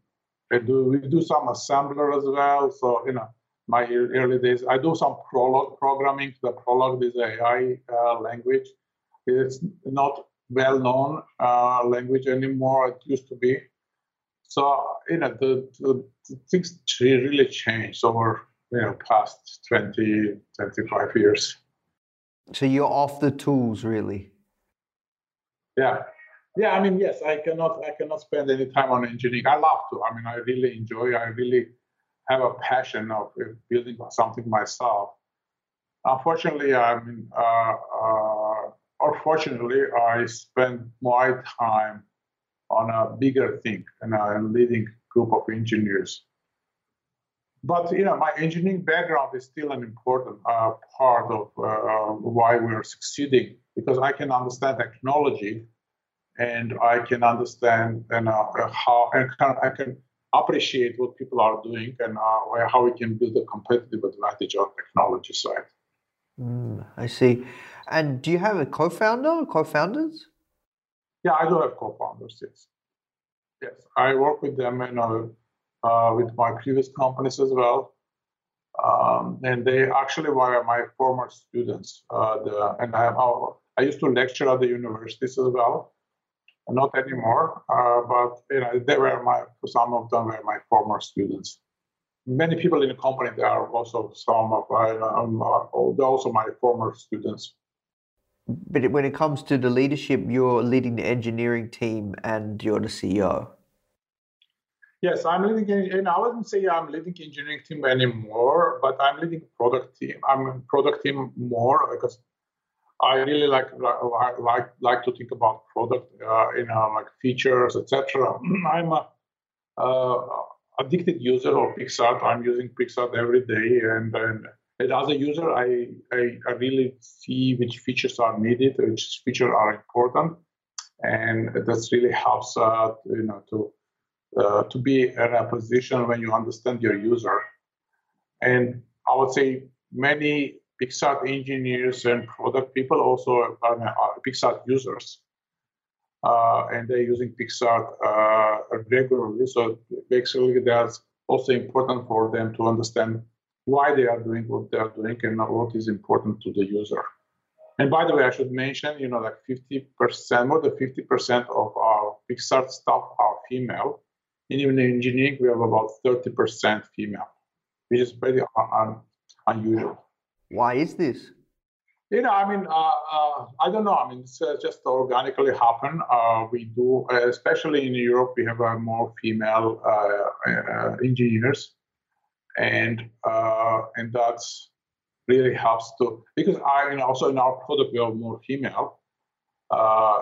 do 0.66 0.84
we 0.84 0.98
do 1.08 1.22
some 1.22 1.46
assembler 1.46 2.18
as 2.18 2.24
well. 2.26 2.70
So 2.70 3.06
you 3.06 3.12
know 3.12 3.28
my 3.70 3.86
early 3.86 4.38
days 4.38 4.64
I 4.68 4.76
do 4.78 4.94
some 4.94 5.16
Prolog 5.32 5.78
programming. 5.78 6.34
The 6.42 6.52
Prolog 6.52 7.02
is 7.04 7.14
AI 7.16 7.78
uh, 7.92 8.20
language. 8.20 8.68
It's 9.26 9.60
not 9.84 10.26
well 10.50 10.78
known 10.78 11.22
uh, 11.38 11.84
language 11.84 12.26
anymore. 12.26 12.88
It 12.88 12.98
used 13.04 13.28
to 13.28 13.36
be. 13.36 13.58
So 14.42 14.62
you 15.08 15.18
know 15.18 15.36
the, 15.40 15.68
the, 15.78 16.04
the 16.28 16.36
things 16.50 16.78
really 17.00 17.46
changed 17.46 18.04
over 18.04 18.42
you 18.72 18.80
know 18.80 18.96
past 19.08 19.60
20 19.68 20.34
25 20.56 21.08
years 21.16 21.56
so 22.52 22.66
you're 22.66 22.84
off 22.84 23.20
the 23.20 23.30
tools 23.30 23.84
really 23.84 24.30
yeah 25.76 26.02
yeah 26.56 26.70
i 26.70 26.80
mean 26.80 26.98
yes 26.98 27.20
i 27.22 27.36
cannot 27.36 27.80
i 27.84 27.90
cannot 27.98 28.20
spend 28.20 28.50
any 28.50 28.66
time 28.66 28.90
on 28.90 29.06
engineering 29.06 29.46
i 29.46 29.56
love 29.56 29.80
to 29.90 30.00
i 30.08 30.14
mean 30.14 30.26
i 30.26 30.36
really 30.46 30.76
enjoy 30.76 31.12
i 31.14 31.24
really 31.40 31.66
have 32.30 32.40
a 32.42 32.54
passion 32.54 33.10
of 33.10 33.32
building 33.68 33.98
something 34.10 34.48
myself. 34.48 35.10
Unfortunately 36.04 36.74
i 36.74 36.92
mean 37.04 37.28
uh, 37.36 37.74
uh, 38.02 38.62
unfortunately 39.08 39.80
i 40.12 40.24
spend 40.26 40.90
my 41.02 41.26
time 41.58 41.96
on 42.70 42.86
a 43.00 43.02
bigger 43.22 43.58
thing 43.64 43.84
and 44.00 44.14
i'm 44.14 44.52
leading 44.52 44.86
group 45.10 45.32
of 45.32 45.42
engineers. 45.52 46.24
But 47.62 47.92
you 47.92 48.04
know, 48.04 48.16
my 48.16 48.32
engineering 48.38 48.82
background 48.82 49.36
is 49.36 49.44
still 49.44 49.72
an 49.72 49.82
important 49.82 50.38
uh, 50.48 50.72
part 50.96 51.30
of 51.30 51.50
uh, 51.58 52.14
why 52.14 52.56
we're 52.56 52.82
succeeding 52.82 53.56
because 53.76 53.98
I 53.98 54.12
can 54.12 54.30
understand 54.30 54.78
technology, 54.78 55.66
and 56.38 56.78
I 56.82 57.00
can 57.00 57.22
understand 57.22 58.04
and 58.10 58.28
uh, 58.28 58.44
how 58.72 59.10
and 59.12 59.30
I 59.62 59.70
can 59.70 59.98
appreciate 60.32 60.94
what 60.98 61.16
people 61.16 61.40
are 61.40 61.60
doing 61.62 61.96
and 62.00 62.16
uh, 62.16 62.68
how 62.68 62.84
we 62.84 62.92
can 62.92 63.14
build 63.14 63.36
a 63.36 63.44
competitive 63.44 64.04
advantage 64.04 64.54
on 64.56 64.68
technology 64.76 65.32
side. 65.32 65.66
Mm, 66.40 66.86
I 66.96 67.06
see. 67.06 67.44
And 67.88 68.22
do 68.22 68.30
you 68.30 68.38
have 68.38 68.56
a 68.56 68.66
co-founder 68.66 69.28
or 69.28 69.46
co-founders? 69.46 70.26
Yeah, 71.24 71.32
I 71.38 71.48
do 71.48 71.60
have 71.60 71.76
co-founders. 71.76 72.38
Yes, 72.40 72.68
yes, 73.62 73.86
I 73.96 74.14
work 74.14 74.40
with 74.42 74.56
them 74.56 74.80
and 74.80 74.98
uh, 74.98 76.12
with 76.14 76.34
my 76.36 76.52
previous 76.62 76.88
companies 76.96 77.40
as 77.40 77.50
well. 77.52 77.94
Um, 78.82 79.40
and 79.42 79.64
they 79.64 79.90
actually 79.90 80.30
were 80.30 80.62
my 80.64 80.82
former 80.96 81.28
students. 81.28 82.04
Uh, 82.08 82.42
the, 82.44 82.76
and 82.78 82.94
I, 82.94 83.12
I 83.76 83.82
used 83.82 84.00
to 84.00 84.06
lecture 84.06 84.48
at 84.48 84.60
the 84.60 84.68
universities 84.68 85.36
as 85.38 85.48
well. 85.48 85.92
Not 86.68 86.96
anymore, 86.96 87.62
uh, 87.68 88.02
but 88.06 88.54
you 88.54 88.60
know, 88.60 88.78
they 88.86 88.96
were 88.96 89.22
my 89.22 89.42
some 89.66 89.92
of 89.92 90.08
them 90.10 90.26
were 90.26 90.40
my 90.44 90.58
former 90.68 91.00
students. 91.00 91.58
Many 92.26 92.56
people 92.56 92.82
in 92.82 92.88
the 92.88 92.94
company 92.94 93.30
they 93.36 93.42
are 93.42 93.68
also 93.68 94.12
some 94.14 94.52
of 94.52 94.64
my 94.70 94.90
um, 94.90 95.42
also 95.42 96.30
my 96.30 96.46
former 96.60 96.94
students. 96.94 97.54
But 98.46 98.90
when 98.90 99.04
it 99.04 99.14
comes 99.14 99.42
to 99.44 99.58
the 99.58 99.70
leadership, 99.70 100.22
you're 100.28 100.62
leading 100.62 100.96
the 100.96 101.04
engineering 101.04 101.70
team 101.70 102.14
and 102.24 102.62
you're 102.62 102.80
the 102.80 102.88
CEO. 102.88 103.48
Yes, 105.02 105.24
I'm 105.24 105.42
leading, 105.42 105.92
and 105.92 106.06
I 106.06 106.18
wouldn't 106.18 106.46
say 106.46 106.66
I'm 106.66 106.90
leading 106.92 107.14
engineering 107.20 107.60
team 107.66 107.84
anymore, 107.86 108.78
but 108.82 108.98
I'm 109.00 109.18
leading 109.18 109.42
product 109.56 109.96
team. 109.98 110.16
I'm 110.28 110.62
product 110.68 111.02
team 111.02 111.32
more 111.36 111.88
because 111.90 112.18
I 113.02 113.16
really 113.16 113.46
like 113.46 113.68
like 113.78 114.68
like, 114.80 115.04
to 115.04 115.12
think 115.12 115.30
about 115.32 115.62
product, 115.68 116.12
uh, 116.22 116.48
you 116.56 116.66
know, 116.66 116.92
like 116.94 117.06
features, 117.22 117.76
etc. 117.76 118.38
I'm 118.72 118.92
a 118.92 119.08
uh, 119.78 120.26
addicted 120.78 121.20
user 121.20 121.56
of 121.58 121.76
Picsart. 121.76 122.22
I'm 122.22 122.44
using 122.44 122.68
Picsart 122.68 123.16
every 123.16 123.40
day, 123.46 123.80
and, 123.82 124.14
and, 124.14 124.46
and 124.78 124.92
as 124.92 125.08
a 125.08 125.16
user, 125.16 125.50
I, 125.50 125.88
I, 126.12 126.38
I 126.48 126.52
really 126.52 126.94
see 127.00 127.54
which 127.56 127.78
features 127.78 128.18
are 128.18 128.38
needed, 128.38 128.76
which 128.78 129.22
features 129.24 129.52
are 129.54 129.74
important, 129.74 130.36
and 131.00 131.54
that 131.54 131.88
really 131.92 132.12
helps 132.12 132.56
uh, 132.56 132.92
you 133.06 133.22
know 133.22 133.42
to 133.50 133.72
uh, 134.36 134.62
to 134.64 134.78
be 134.78 135.08
in 135.08 135.34
a 135.34 135.44
position 135.44 136.06
when 136.06 136.20
you 136.20 136.32
understand 136.32 136.82
your 136.82 136.96
user. 136.96 137.40
And 138.42 138.82
I 139.08 139.16
would 139.16 139.32
say 139.32 139.64
many 139.92 140.59
Picsart 140.80 141.28
engineers 141.28 142.04
and 142.06 142.26
product 142.26 142.74
people 142.74 143.00
also 143.00 143.58
are, 143.62 143.80
are 143.80 144.20
Picsart 144.26 144.60
users. 144.66 145.20
Uh, 146.22 146.66
and 146.72 146.88
they're 146.88 147.02
using 147.02 147.34
Picsart 147.40 147.86
uh, 148.04 148.58
regularly. 148.90 149.46
So 149.46 149.78
basically, 150.10 150.60
that's 150.60 151.00
also 151.28 151.52
important 151.52 152.06
for 152.08 152.30
them 152.30 152.54
to 152.56 152.66
understand 152.66 153.22
why 153.64 153.94
they 153.94 154.06
are 154.06 154.20
doing 154.20 154.48
what 154.48 154.70
they 154.70 154.78
are 154.78 154.90
doing 154.90 155.18
and 155.22 155.38
what 155.38 155.74
is 155.74 155.88
important 155.88 156.42
to 156.42 156.52
the 156.52 156.64
user. 156.66 157.02
And 157.78 157.90
by 157.90 158.04
the 158.04 158.14
way, 158.14 158.24
I 158.24 158.30
should 158.30 158.52
mention, 158.52 158.98
you 158.98 159.08
know, 159.08 159.20
like 159.20 159.38
50%, 159.48 160.46
more 160.46 160.60
than 160.60 160.72
50% 160.72 161.48
of 161.48 161.76
our 161.76 162.16
Picsart 162.30 162.68
staff 162.70 163.04
are 163.18 163.36
female. 163.48 164.00
And 164.50 164.60
even 164.60 164.78
in 164.78 164.90
engineering, 164.96 165.38
we 165.40 165.48
have 165.48 165.60
about 165.60 165.90
30% 166.04 166.84
female, 166.94 167.28
which 167.88 168.00
is 168.00 168.12
pretty 168.12 168.42
un- 168.56 169.00
unusual. 169.46 170.04
Why 170.50 170.74
is 170.74 170.94
this? 170.94 171.30
You 172.10 172.22
know, 172.22 172.30
I 172.30 172.44
mean, 172.48 172.66
uh, 172.66 172.92
uh, 173.12 173.46
I 173.60 173.70
don't 173.70 173.84
know. 173.84 173.94
I 173.94 174.08
mean, 174.08 174.20
it's 174.20 174.42
uh, 174.42 174.56
just 174.60 174.80
organically 174.84 175.52
happen. 175.52 176.00
Uh, 176.10 176.46
we 176.50 176.64
do, 176.64 177.06
uh, 177.12 177.28
especially 177.28 177.86
in 177.86 177.94
Europe, 177.94 178.34
we 178.36 178.44
have 178.46 178.60
uh, 178.60 178.76
more 178.78 179.14
female 179.22 179.80
engineers, 181.04 181.76
and 182.58 183.08
and 183.96 184.12
that's 184.12 184.70
really 185.28 185.54
helps 185.54 185.92
to 185.98 186.24
because 186.34 186.58
I, 186.66 186.90
mean, 186.90 187.00
also 187.00 187.28
in 187.28 187.38
our 187.38 187.54
product 187.64 187.92
we 187.92 188.00
have 188.00 188.16
more 188.16 188.40
female, 188.44 188.98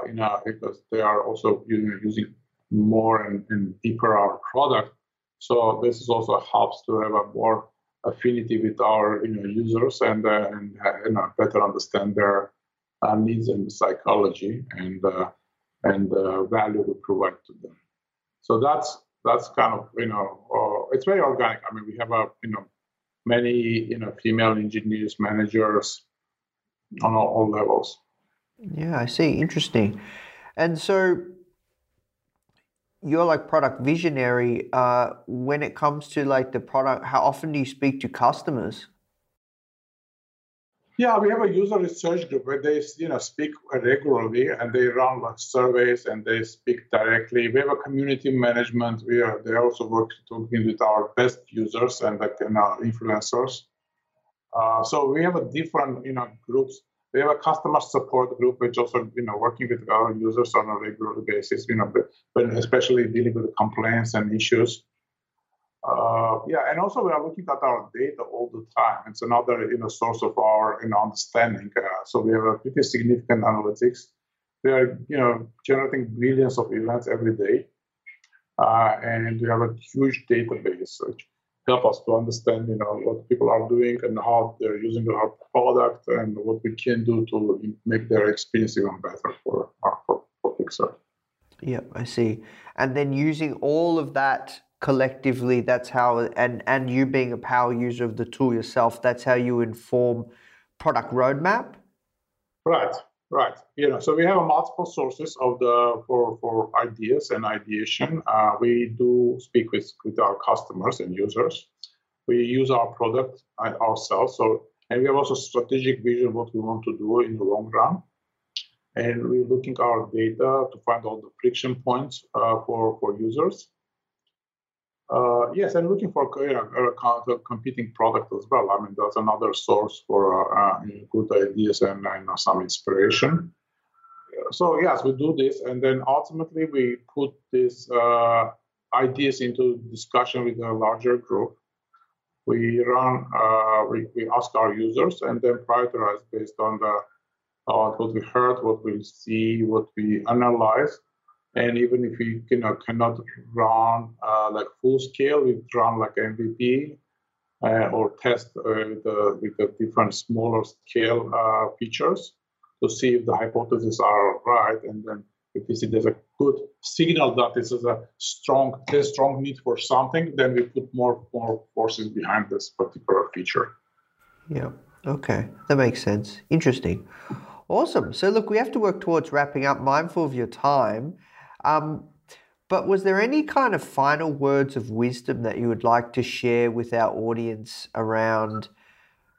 you 0.07 0.13
know, 0.13 0.43
because 0.45 0.83
they 0.93 1.01
are 1.01 1.23
also 1.23 1.65
using, 1.67 2.35
more 2.71 3.25
and, 3.25 3.47
and 3.49 3.75
deeper 3.83 4.19
our 4.19 4.41
product. 4.53 4.95
So 5.39 5.81
this 5.83 6.03
is 6.03 6.11
also 6.11 6.39
helps 6.41 6.83
to 6.85 7.01
have 7.01 7.13
a 7.13 7.33
more 7.33 7.71
affinity 8.05 8.61
with 8.63 8.81
our 8.81 9.25
you 9.25 9.35
know, 9.35 9.49
users 9.49 10.01
and, 10.01 10.27
uh, 10.27 10.49
and 10.53 10.77
uh, 10.85 10.93
you 11.05 11.13
know, 11.13 11.33
better 11.37 11.63
understand 11.63 12.15
their 12.15 12.53
uh, 13.03 13.15
needs 13.15 13.49
and 13.49 13.71
psychology 13.71 14.65
and 14.73 15.05
uh, 15.05 15.31
and 15.85 16.13
uh, 16.13 16.45
value 16.45 16.83
we 16.87 16.95
provide 17.03 17.37
to 17.47 17.55
them. 17.63 17.77
So 18.41 18.59
that's 18.61 18.99
that's 19.25 19.49
kind 19.51 19.75
of 19.75 19.89
you 19.97 20.07
know 20.07 20.41
uh, 20.53 20.95
it's 20.95 21.05
very 21.05 21.21
organic. 21.21 21.61
I 21.71 21.75
mean 21.75 21.85
we 21.87 21.97
have 21.99 22.11
a 22.11 22.27
you 22.43 22.51
know 22.51 22.65
many 23.25 23.53
you 23.53 23.99
know 23.99 24.13
female 24.23 24.53
engineers 24.53 25.17
managers 25.19 26.03
on 27.03 27.15
all, 27.15 27.29
all 27.29 27.51
levels. 27.51 27.99
Yeah, 28.59 28.99
I 28.99 29.07
see. 29.07 29.41
Interesting. 29.41 30.01
And 30.57 30.79
so 30.79 31.23
you're 33.03 33.25
like 33.25 33.49
product 33.49 33.81
visionary 33.81 34.69
uh, 34.73 35.11
when 35.27 35.63
it 35.63 35.75
comes 35.75 36.09
to 36.09 36.25
like 36.25 36.53
the 36.53 36.61
product 36.61 37.05
how 37.05 37.21
often 37.21 37.53
do 37.53 37.59
you 37.59 37.67
speak 37.67 38.01
to 38.01 38.09
customers 38.09 38.87
Yeah, 40.99 41.17
we 41.21 41.31
have 41.31 41.43
a 41.43 41.49
user 41.49 41.79
research 41.79 42.29
group 42.29 42.45
where 42.45 42.61
they, 42.61 42.83
you 42.97 43.09
know, 43.09 43.19
speak 43.19 43.53
regularly 43.73 44.49
and 44.49 44.73
they 44.73 44.87
run 44.89 45.23
like 45.23 45.39
surveys 45.39 46.07
and 46.07 46.25
they 46.25 46.43
speak 46.43 46.91
directly. 46.91 47.47
We 47.47 47.61
have 47.61 47.71
a 47.71 47.77
community 47.77 48.37
management. 48.37 49.05
We 49.07 49.23
are 49.23 49.41
they 49.45 49.55
also 49.55 49.87
work 49.87 50.11
talking 50.29 50.67
with 50.67 50.83
our 50.83 51.13
best 51.15 51.39
users 51.51 52.01
and 52.01 52.19
like 52.19 52.35
you 52.41 52.51
know, 52.51 52.79
influencers. 52.83 53.63
Uh, 54.53 54.83
so 54.83 55.09
we 55.09 55.23
have 55.23 55.37
a 55.37 55.45
different, 55.45 56.05
you 56.05 56.15
know, 56.15 56.29
groups. 56.49 56.81
We 57.15 57.21
have 57.21 57.31
a 57.31 57.37
customer 57.37 57.81
support 57.81 58.37
group, 58.39 58.61
which 58.61 58.77
also, 58.77 59.11
you 59.17 59.23
know, 59.23 59.37
working 59.39 59.69
with 59.71 59.89
our 59.89 60.13
users 60.13 60.55
on 60.55 60.69
a 60.69 60.77
regular 60.77 61.15
basis. 61.27 61.67
You 61.69 61.77
know, 61.77 61.93
but, 62.35 62.45
especially 62.57 63.09
dealing 63.09 63.35
with 63.35 63.57
complaints 63.57 64.15
and 64.15 64.35
issues. 64.35 64.85
Uh, 65.89 66.41
yeah, 66.49 66.71
and 66.71 66.81
also 66.81 67.03
we 67.03 67.13
are 67.13 67.25
looking 67.25 67.47
at 67.49 67.63
our 67.63 67.89
data 67.95 68.23
all 68.23 68.51
the 68.53 68.67
time. 68.77 68.99
It's 69.09 69.23
another 69.23 69.71
you 69.71 69.79
know 69.79 69.89
source 69.89 70.23
of 70.23 70.37
our 70.37 70.81
you 70.83 70.89
know 70.89 71.03
understanding. 71.03 71.71
Uh, 71.77 72.05
so 72.05 72.21
we 72.21 72.33
have 72.33 72.45
a 72.45 72.59
pretty 72.59 72.83
significant 72.83 73.45
analytics. 73.45 74.09
We 74.65 74.73
are 74.73 74.99
you 75.09 75.17
know 75.17 75.49
generating 75.65 76.15
billions 76.19 76.59
of 76.59 76.73
events 76.73 77.07
every 77.07 77.37
day, 77.37 77.67
uh, 78.59 78.97
and 79.03 79.41
we 79.41 79.49
have 79.49 79.63
a 79.63 79.75
huge 79.93 80.27
database 80.31 81.01
help 81.69 81.85
us 81.85 82.01
to 82.07 82.17
understand 82.17 82.69
you 82.69 82.77
know 82.77 82.93
what 83.07 83.29
people 83.29 83.49
are 83.51 83.69
doing 83.69 83.99
and 84.03 84.19
how 84.19 84.57
they're 84.59 84.79
using 84.79 85.07
our 85.11 85.29
product 85.53 86.09
and 86.09 86.37
what 86.37 86.63
we 86.65 86.75
can 86.75 87.05
do 87.05 87.27
to 87.31 87.37
make 87.87 88.09
their 88.09 88.29
experience 88.31 88.77
even 88.79 89.01
better 89.01 89.31
for 89.45 89.71
uh, 89.85 89.97
for, 90.07 90.25
for 90.41 90.57
PicsArt. 90.57 90.95
Yeah, 91.61 91.81
I 91.93 92.05
see. 92.05 92.41
And 92.77 92.97
then 92.97 93.13
using 93.13 93.55
all 93.55 93.99
of 93.99 94.15
that 94.15 94.61
collectively 94.81 95.61
that's 95.61 95.89
how 95.89 96.19
and 96.37 96.63
and 96.67 96.89
you 96.89 97.05
being 97.05 97.33
a 97.33 97.37
power 97.37 97.73
user 97.73 98.05
of 98.05 98.17
the 98.17 98.25
tool 98.25 98.55
yourself 98.55 99.03
that's 99.03 99.25
how 99.25 99.35
you 99.35 99.61
inform 99.61 100.25
product 100.79 101.13
roadmap 101.13 101.75
right 102.65 102.95
right. 103.31 103.57
You 103.77 103.89
know 103.89 104.01
so 104.01 104.15
we 104.15 104.25
have 104.25 104.37
multiple 104.37 104.87
sources 104.87 105.37
of 105.41 105.59
the 105.59 106.03
for 106.07 106.39
for 106.41 106.71
ideas 106.81 107.31
and 107.31 107.45
ideation. 107.45 108.23
Uh, 108.27 108.53
we 108.61 108.95
do 108.99 109.37
speak 109.41 109.73
with 109.73 109.91
with 110.05 110.19
our 110.19 110.37
customers 110.37 111.01
and 111.01 111.15
users. 111.15 111.69
We 112.27 112.45
use 112.45 112.71
our 112.71 112.89
product 112.89 113.43
ourselves 113.59 114.37
so 114.37 114.67
and 114.91 115.01
we 115.01 115.07
have 115.07 115.17
also 115.17 115.35
strategic 115.35 116.03
vision 116.03 116.33
what 116.33 116.55
we 116.55 116.61
want 116.61 116.85
to 116.85 116.97
do 116.97 117.21
in 117.21 117.37
the 117.37 117.45
long 117.45 117.71
run. 117.71 118.03
And 118.97 119.29
we're 119.29 119.45
looking 119.45 119.77
our 119.79 120.11
data 120.13 120.67
to 120.73 120.79
find 120.85 121.05
all 121.05 121.21
the 121.21 121.31
friction 121.41 121.77
points 121.77 122.25
uh, 122.35 122.57
for 122.67 122.99
for 123.01 123.19
users 123.19 123.69
uh, 125.11 125.53
yes, 125.55 125.75
I'm 125.75 125.89
looking 125.89 126.13
for 126.13 126.29
know, 126.53 126.69
a 127.29 127.39
competing 127.39 127.93
product 127.95 128.33
as 128.33 128.45
well. 128.51 128.71
I 128.71 128.83
mean, 128.83 128.95
that's 128.97 129.17
another 129.17 129.55
source 129.55 130.05
for 130.07 130.21
uh, 130.37 130.81
uh 130.81 130.81
good 131.11 131.29
ideas 131.33 131.81
and, 131.83 132.07
and 132.07 132.29
some 132.37 132.61
inspiration. 132.61 133.55
So 134.53 134.81
yes, 134.81 135.05
we 135.05 135.13
do 135.13 135.35
this, 135.37 135.61
and 135.63 135.83
then 135.83 136.03
ultimately 136.07 136.65
we 136.67 136.97
put 137.15 137.33
these 137.53 137.91
uh, 137.91 138.51
ideas 138.95 139.41
into 139.41 139.79
discussion 139.91 140.45
with 140.45 140.59
a 140.59 140.73
larger 140.73 141.17
group. 141.17 141.57
We 142.47 142.81
run, 142.81 143.27
uh, 143.35 143.85
we, 143.91 144.07
we 144.15 144.29
ask 144.31 144.55
our 144.55 144.73
users, 144.73 145.21
and 145.23 145.41
then 145.43 145.59
prioritize 145.69 146.21
based 146.33 146.55
on 146.59 146.79
the 146.81 146.95
what 147.67 148.15
we 148.15 148.23
heard, 148.23 148.63
what 148.63 148.83
we 148.85 149.03
see, 149.03 149.63
what 149.63 149.87
we 149.97 150.25
analyze, 150.27 150.99
and 151.55 151.79
even 151.79 152.05
if 152.05 152.19
we 152.19 152.43
you 152.51 152.59
know, 152.59 152.77
cannot 152.87 153.21
run 153.55 154.11
uh, 154.27 154.51
like 154.53 154.67
full 154.81 154.99
scale, 154.99 155.43
we 155.43 155.57
run 155.75 155.99
like 155.99 156.15
MVP 156.17 156.97
uh, 157.65 157.89
or 157.93 158.13
test 158.23 158.51
uh, 158.57 158.63
with, 158.65 159.03
the, 159.05 159.39
with 159.41 159.57
the 159.57 159.75
different 159.85 160.15
smaller 160.15 160.63
scale 160.65 161.31
uh, 161.35 161.75
features 161.79 162.35
to 162.83 162.89
see 162.89 163.15
if 163.15 163.27
the 163.27 163.35
hypotheses 163.35 163.99
are 163.99 164.39
right. 164.47 164.83
And 164.85 165.03
then 165.05 165.25
if 165.55 165.67
we 165.69 165.75
see 165.75 165.87
there's 165.87 166.07
a 166.07 166.15
good 166.39 166.57
signal 166.83 167.35
that 167.37 167.55
this 167.55 167.73
is 167.73 167.85
a 167.85 168.01
strong, 168.19 168.81
strong 169.03 169.43
need 169.43 169.59
for 169.65 169.77
something, 169.77 170.35
then 170.37 170.55
we 170.55 170.63
put 170.63 170.93
more 170.95 171.27
more 171.33 171.65
forces 171.75 172.09
behind 172.09 172.47
this 172.51 172.71
particular 172.71 173.29
feature. 173.35 173.73
Yeah. 174.49 174.71
Okay, 175.07 175.49
that 175.69 175.77
makes 175.77 176.03
sense. 176.03 176.43
Interesting. 176.51 177.07
Awesome. 177.69 178.13
So 178.13 178.31
look, 178.31 178.51
we 178.51 178.59
have 178.59 178.71
to 178.73 178.79
work 178.79 179.01
towards 179.01 179.33
wrapping 179.33 179.65
up. 179.65 179.81
Mindful 179.81 180.25
of 180.25 180.35
your 180.35 180.47
time. 180.47 181.15
Um, 181.65 182.05
but 182.69 182.87
was 182.87 183.03
there 183.03 183.21
any 183.21 183.43
kind 183.43 183.75
of 183.75 183.83
final 183.83 184.31
words 184.31 184.77
of 184.77 184.91
wisdom 184.91 185.43
that 185.43 185.59
you 185.59 185.69
would 185.69 185.85
like 185.85 186.13
to 186.15 186.23
share 186.23 186.71
with 186.71 186.93
our 186.93 187.11
audience 187.17 187.89
around, 187.95 188.69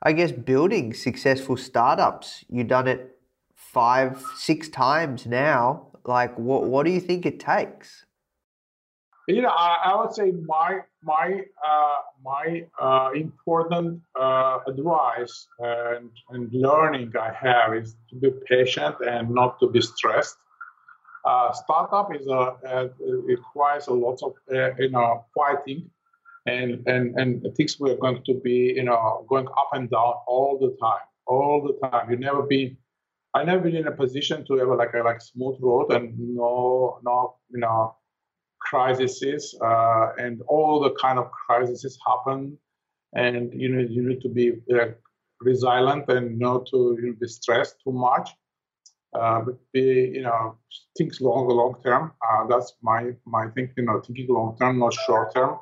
I 0.02 0.14
guess, 0.14 0.32
building 0.32 0.94
successful 0.94 1.56
startups? 1.56 2.44
You've 2.50 2.68
done 2.68 2.88
it 2.88 3.18
five, 3.56 4.24
six 4.36 4.68
times 4.68 5.28
now. 5.28 5.88
Like, 6.06 6.38
what, 6.40 6.66
what 6.66 6.86
do 6.88 6.92
you 6.92 7.00
think 7.00 7.26
it 7.26 7.40
takes? 7.40 8.06
You 9.28 9.44
know, 9.44 9.50
I, 9.50 9.92
I 9.92 9.96
would 9.96 10.12
say 10.12 10.32
my 10.32 10.80
my 11.04 11.42
uh, 11.64 11.98
my 12.26 12.66
uh, 12.82 13.12
important 13.14 14.02
uh, 14.20 14.58
advice 14.68 15.48
and, 15.60 16.10
and 16.32 16.52
learning 16.52 17.14
I 17.16 17.32
have 17.34 17.76
is 17.76 17.96
to 18.10 18.16
be 18.16 18.32
patient 18.48 18.96
and 19.08 19.30
not 19.30 19.60
to 19.60 19.70
be 19.70 19.82
stressed 19.82 20.38
startup 21.54 22.14
is 22.16 22.28
a, 22.28 22.42
uh, 22.72 22.88
requires 23.34 23.88
a 23.88 23.94
lot 23.94 24.20
of 24.24 24.34
uh, 24.54 24.72
you 24.80 24.90
know 24.90 25.26
fighting, 25.36 25.90
and 26.46 26.88
and 26.88 27.16
and 27.20 27.30
things 27.56 27.78
we're 27.80 27.98
going 27.98 28.22
to 28.26 28.34
be 28.44 28.74
you 28.78 28.84
know 28.84 29.26
going 29.30 29.48
up 29.48 29.70
and 29.74 29.90
down 29.90 30.14
all 30.28 30.58
the 30.60 30.76
time, 30.82 31.06
all 31.28 31.62
the 31.68 31.76
time. 31.88 32.10
You 32.10 32.18
never 32.18 32.44
be, 32.44 32.78
I 33.34 33.44
never 33.44 33.62
been 33.62 33.76
in 33.76 33.88
a 33.88 33.92
position 33.92 34.46
to 34.48 34.54
have 34.60 34.70
like 34.70 34.94
a 34.94 35.04
like 35.04 35.22
smooth 35.22 35.58
road 35.62 35.92
and 35.92 36.18
no 36.18 37.00
no 37.04 37.36
you 37.50 37.60
know 37.60 37.96
crises 38.60 39.56
uh, 39.62 40.08
and 40.18 40.42
all 40.48 40.80
the 40.80 40.92
kind 41.02 41.20
of 41.20 41.30
crises 41.32 41.98
happen, 42.08 42.58
and 43.14 43.54
you 43.54 43.70
know 43.70 43.82
you 43.82 44.08
need 44.08 44.22
to 44.22 44.30
be 44.30 44.54
uh, 44.74 44.88
resilient 45.42 46.10
and 46.10 46.38
not 46.38 46.66
to 46.68 46.98
you 47.02 47.08
know, 47.08 47.16
be 47.20 47.28
stressed 47.28 47.76
too 47.84 47.94
much 47.94 48.30
uh, 49.14 49.42
but 49.42 49.58
be 49.74 50.12
you 50.14 50.22
know 50.22 50.58
think 50.98 51.14
long 51.22 51.48
long 51.48 51.76
term. 51.84 52.12
Uh, 52.28 52.48
that's 52.48 52.74
my 52.82 53.12
my 53.26 53.48
thinking. 53.50 53.74
You 53.78 53.84
know, 53.86 54.02
thinking 54.02 54.28
long 54.30 54.56
term, 54.60 54.80
not 54.80 54.94
short 54.94 55.34
term. 55.34 55.58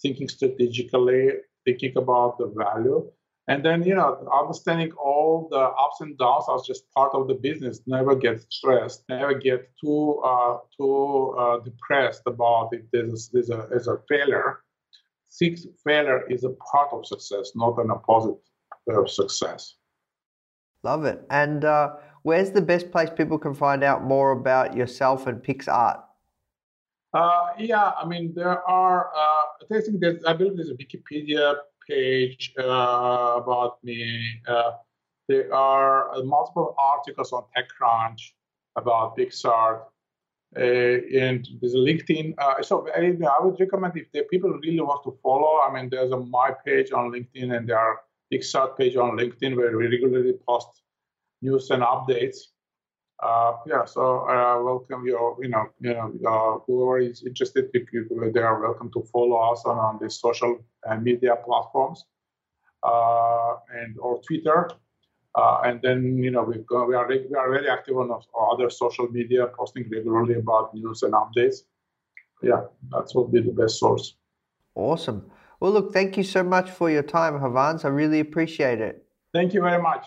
Thinking 0.00 0.28
strategically, 0.28 1.30
thinking 1.64 1.96
about 1.96 2.38
the 2.38 2.48
value, 2.48 3.10
and 3.48 3.64
then 3.64 3.82
you 3.84 3.94
know 3.94 4.28
understanding 4.32 4.92
all 4.92 5.48
the 5.50 5.58
ups 5.58 6.00
and 6.00 6.18
downs 6.18 6.44
as 6.54 6.66
just 6.66 6.90
part 6.92 7.14
of 7.14 7.28
the 7.28 7.34
business. 7.34 7.80
Never 7.86 8.14
get 8.14 8.40
stressed. 8.52 9.04
Never 9.08 9.34
get 9.34 9.70
too 9.82 10.20
uh, 10.24 10.58
too 10.76 11.34
uh, 11.38 11.58
depressed 11.60 12.22
about 12.26 12.70
if 12.72 12.82
there's 12.92 13.30
there's 13.32 13.50
a, 13.50 13.68
a 13.70 13.98
failure. 14.08 14.60
Six 15.28 15.66
failure 15.82 16.30
is 16.30 16.44
a 16.44 16.50
part 16.70 16.90
of 16.92 17.06
success, 17.06 17.52
not 17.54 17.78
an 17.78 17.90
opposite 17.90 18.36
of 18.86 19.10
success. 19.10 19.76
Love 20.82 21.04
it. 21.04 21.24
And 21.30 21.64
uh, 21.64 21.94
where's 22.22 22.50
the 22.52 22.62
best 22.62 22.90
place 22.90 23.10
people 23.14 23.38
can 23.38 23.54
find 23.54 23.82
out 23.82 24.02
more 24.02 24.32
about 24.32 24.76
yourself 24.76 25.26
and 25.26 25.42
PicsArt? 25.42 26.02
Uh, 27.14 27.48
yeah, 27.58 27.92
I 28.00 28.06
mean, 28.06 28.32
there 28.34 28.66
are, 28.68 29.10
uh, 29.14 29.76
I 29.76 29.80
think 29.80 30.00
there's, 30.00 30.24
I 30.24 30.32
believe 30.32 30.56
there's 30.56 30.70
a 30.70 30.74
Wikipedia 30.74 31.56
page 31.86 32.54
uh, 32.58 32.62
about 33.42 33.82
me. 33.84 34.40
Uh, 34.48 34.72
there 35.28 35.52
are 35.54 36.14
uh, 36.14 36.22
multiple 36.22 36.74
articles 36.78 37.32
on 37.32 37.44
TechCrunch 37.56 38.20
about 38.76 39.16
PicsArt. 39.16 39.82
Uh, 40.54 40.60
and 40.60 41.48
there's 41.60 41.74
a 41.74 41.78
LinkedIn. 41.78 42.34
so 42.62 42.86
I, 42.94 43.00
I, 43.00 43.44
would 43.44 43.58
recommend 43.58 43.96
if 43.96 44.12
the 44.12 44.22
people 44.30 44.50
really 44.50 44.80
want 44.80 45.02
to 45.04 45.18
follow, 45.22 45.60
I 45.66 45.72
mean, 45.72 45.88
there's 45.90 46.10
a 46.10 46.18
my 46.18 46.50
page 46.64 46.92
on 46.92 47.10
LinkedIn 47.10 47.56
and 47.56 47.66
there 47.66 47.78
are 47.78 48.00
PicsArt 48.30 48.76
page 48.76 48.96
on 48.96 49.16
LinkedIn 49.16 49.56
where 49.56 49.76
we 49.76 49.86
regularly 49.86 50.34
post 50.46 50.82
news 51.42 51.70
and 51.70 51.82
updates. 51.82 52.38
Uh, 53.22 53.52
yeah, 53.66 53.84
so 53.84 54.28
uh, 54.28 54.60
welcome 54.62 55.06
your, 55.06 55.36
you 55.40 55.48
know, 55.48 55.66
you 55.80 55.94
know, 55.94 56.12
uh, 56.26 56.58
whoever 56.66 56.98
is 56.98 57.22
interested, 57.22 57.66
if 57.72 57.92
you, 57.92 58.08
they 58.34 58.40
are 58.40 58.60
welcome 58.60 58.90
to 58.92 59.02
follow 59.12 59.36
us 59.52 59.62
on, 59.64 59.78
on 59.78 59.98
the 60.00 60.10
social 60.10 60.58
uh, 60.88 60.96
media 60.96 61.36
platforms 61.44 62.04
uh, 62.82 63.54
and 63.74 63.96
or 63.98 64.20
Twitter. 64.22 64.70
Uh, 65.34 65.62
and 65.64 65.80
then 65.80 66.18
you 66.18 66.30
know 66.30 66.42
we 66.42 66.58
we 66.58 66.94
are 66.94 67.08
we 67.08 67.34
are 67.36 67.50
very 67.50 67.68
active 67.68 67.96
on 67.96 68.10
other 68.52 68.68
social 68.68 69.08
media, 69.08 69.46
posting 69.56 69.88
regularly 69.88 70.34
about 70.34 70.74
news 70.74 71.02
and 71.02 71.14
updates. 71.14 71.62
Yeah, 72.42 72.64
that's 72.90 73.14
what 73.14 73.32
be 73.32 73.40
the 73.40 73.52
best 73.52 73.78
source. 73.78 74.16
Awesome. 74.74 75.30
Well, 75.58 75.70
look, 75.70 75.92
thank 75.92 76.16
you 76.16 76.24
so 76.24 76.42
much 76.42 76.70
for 76.70 76.90
your 76.90 77.04
time, 77.04 77.38
Hovhannes. 77.38 77.84
I 77.84 77.88
really 77.88 78.20
appreciate 78.20 78.80
it. 78.80 79.06
Thank 79.32 79.54
you 79.54 79.62
very 79.62 79.80
much. 79.80 80.06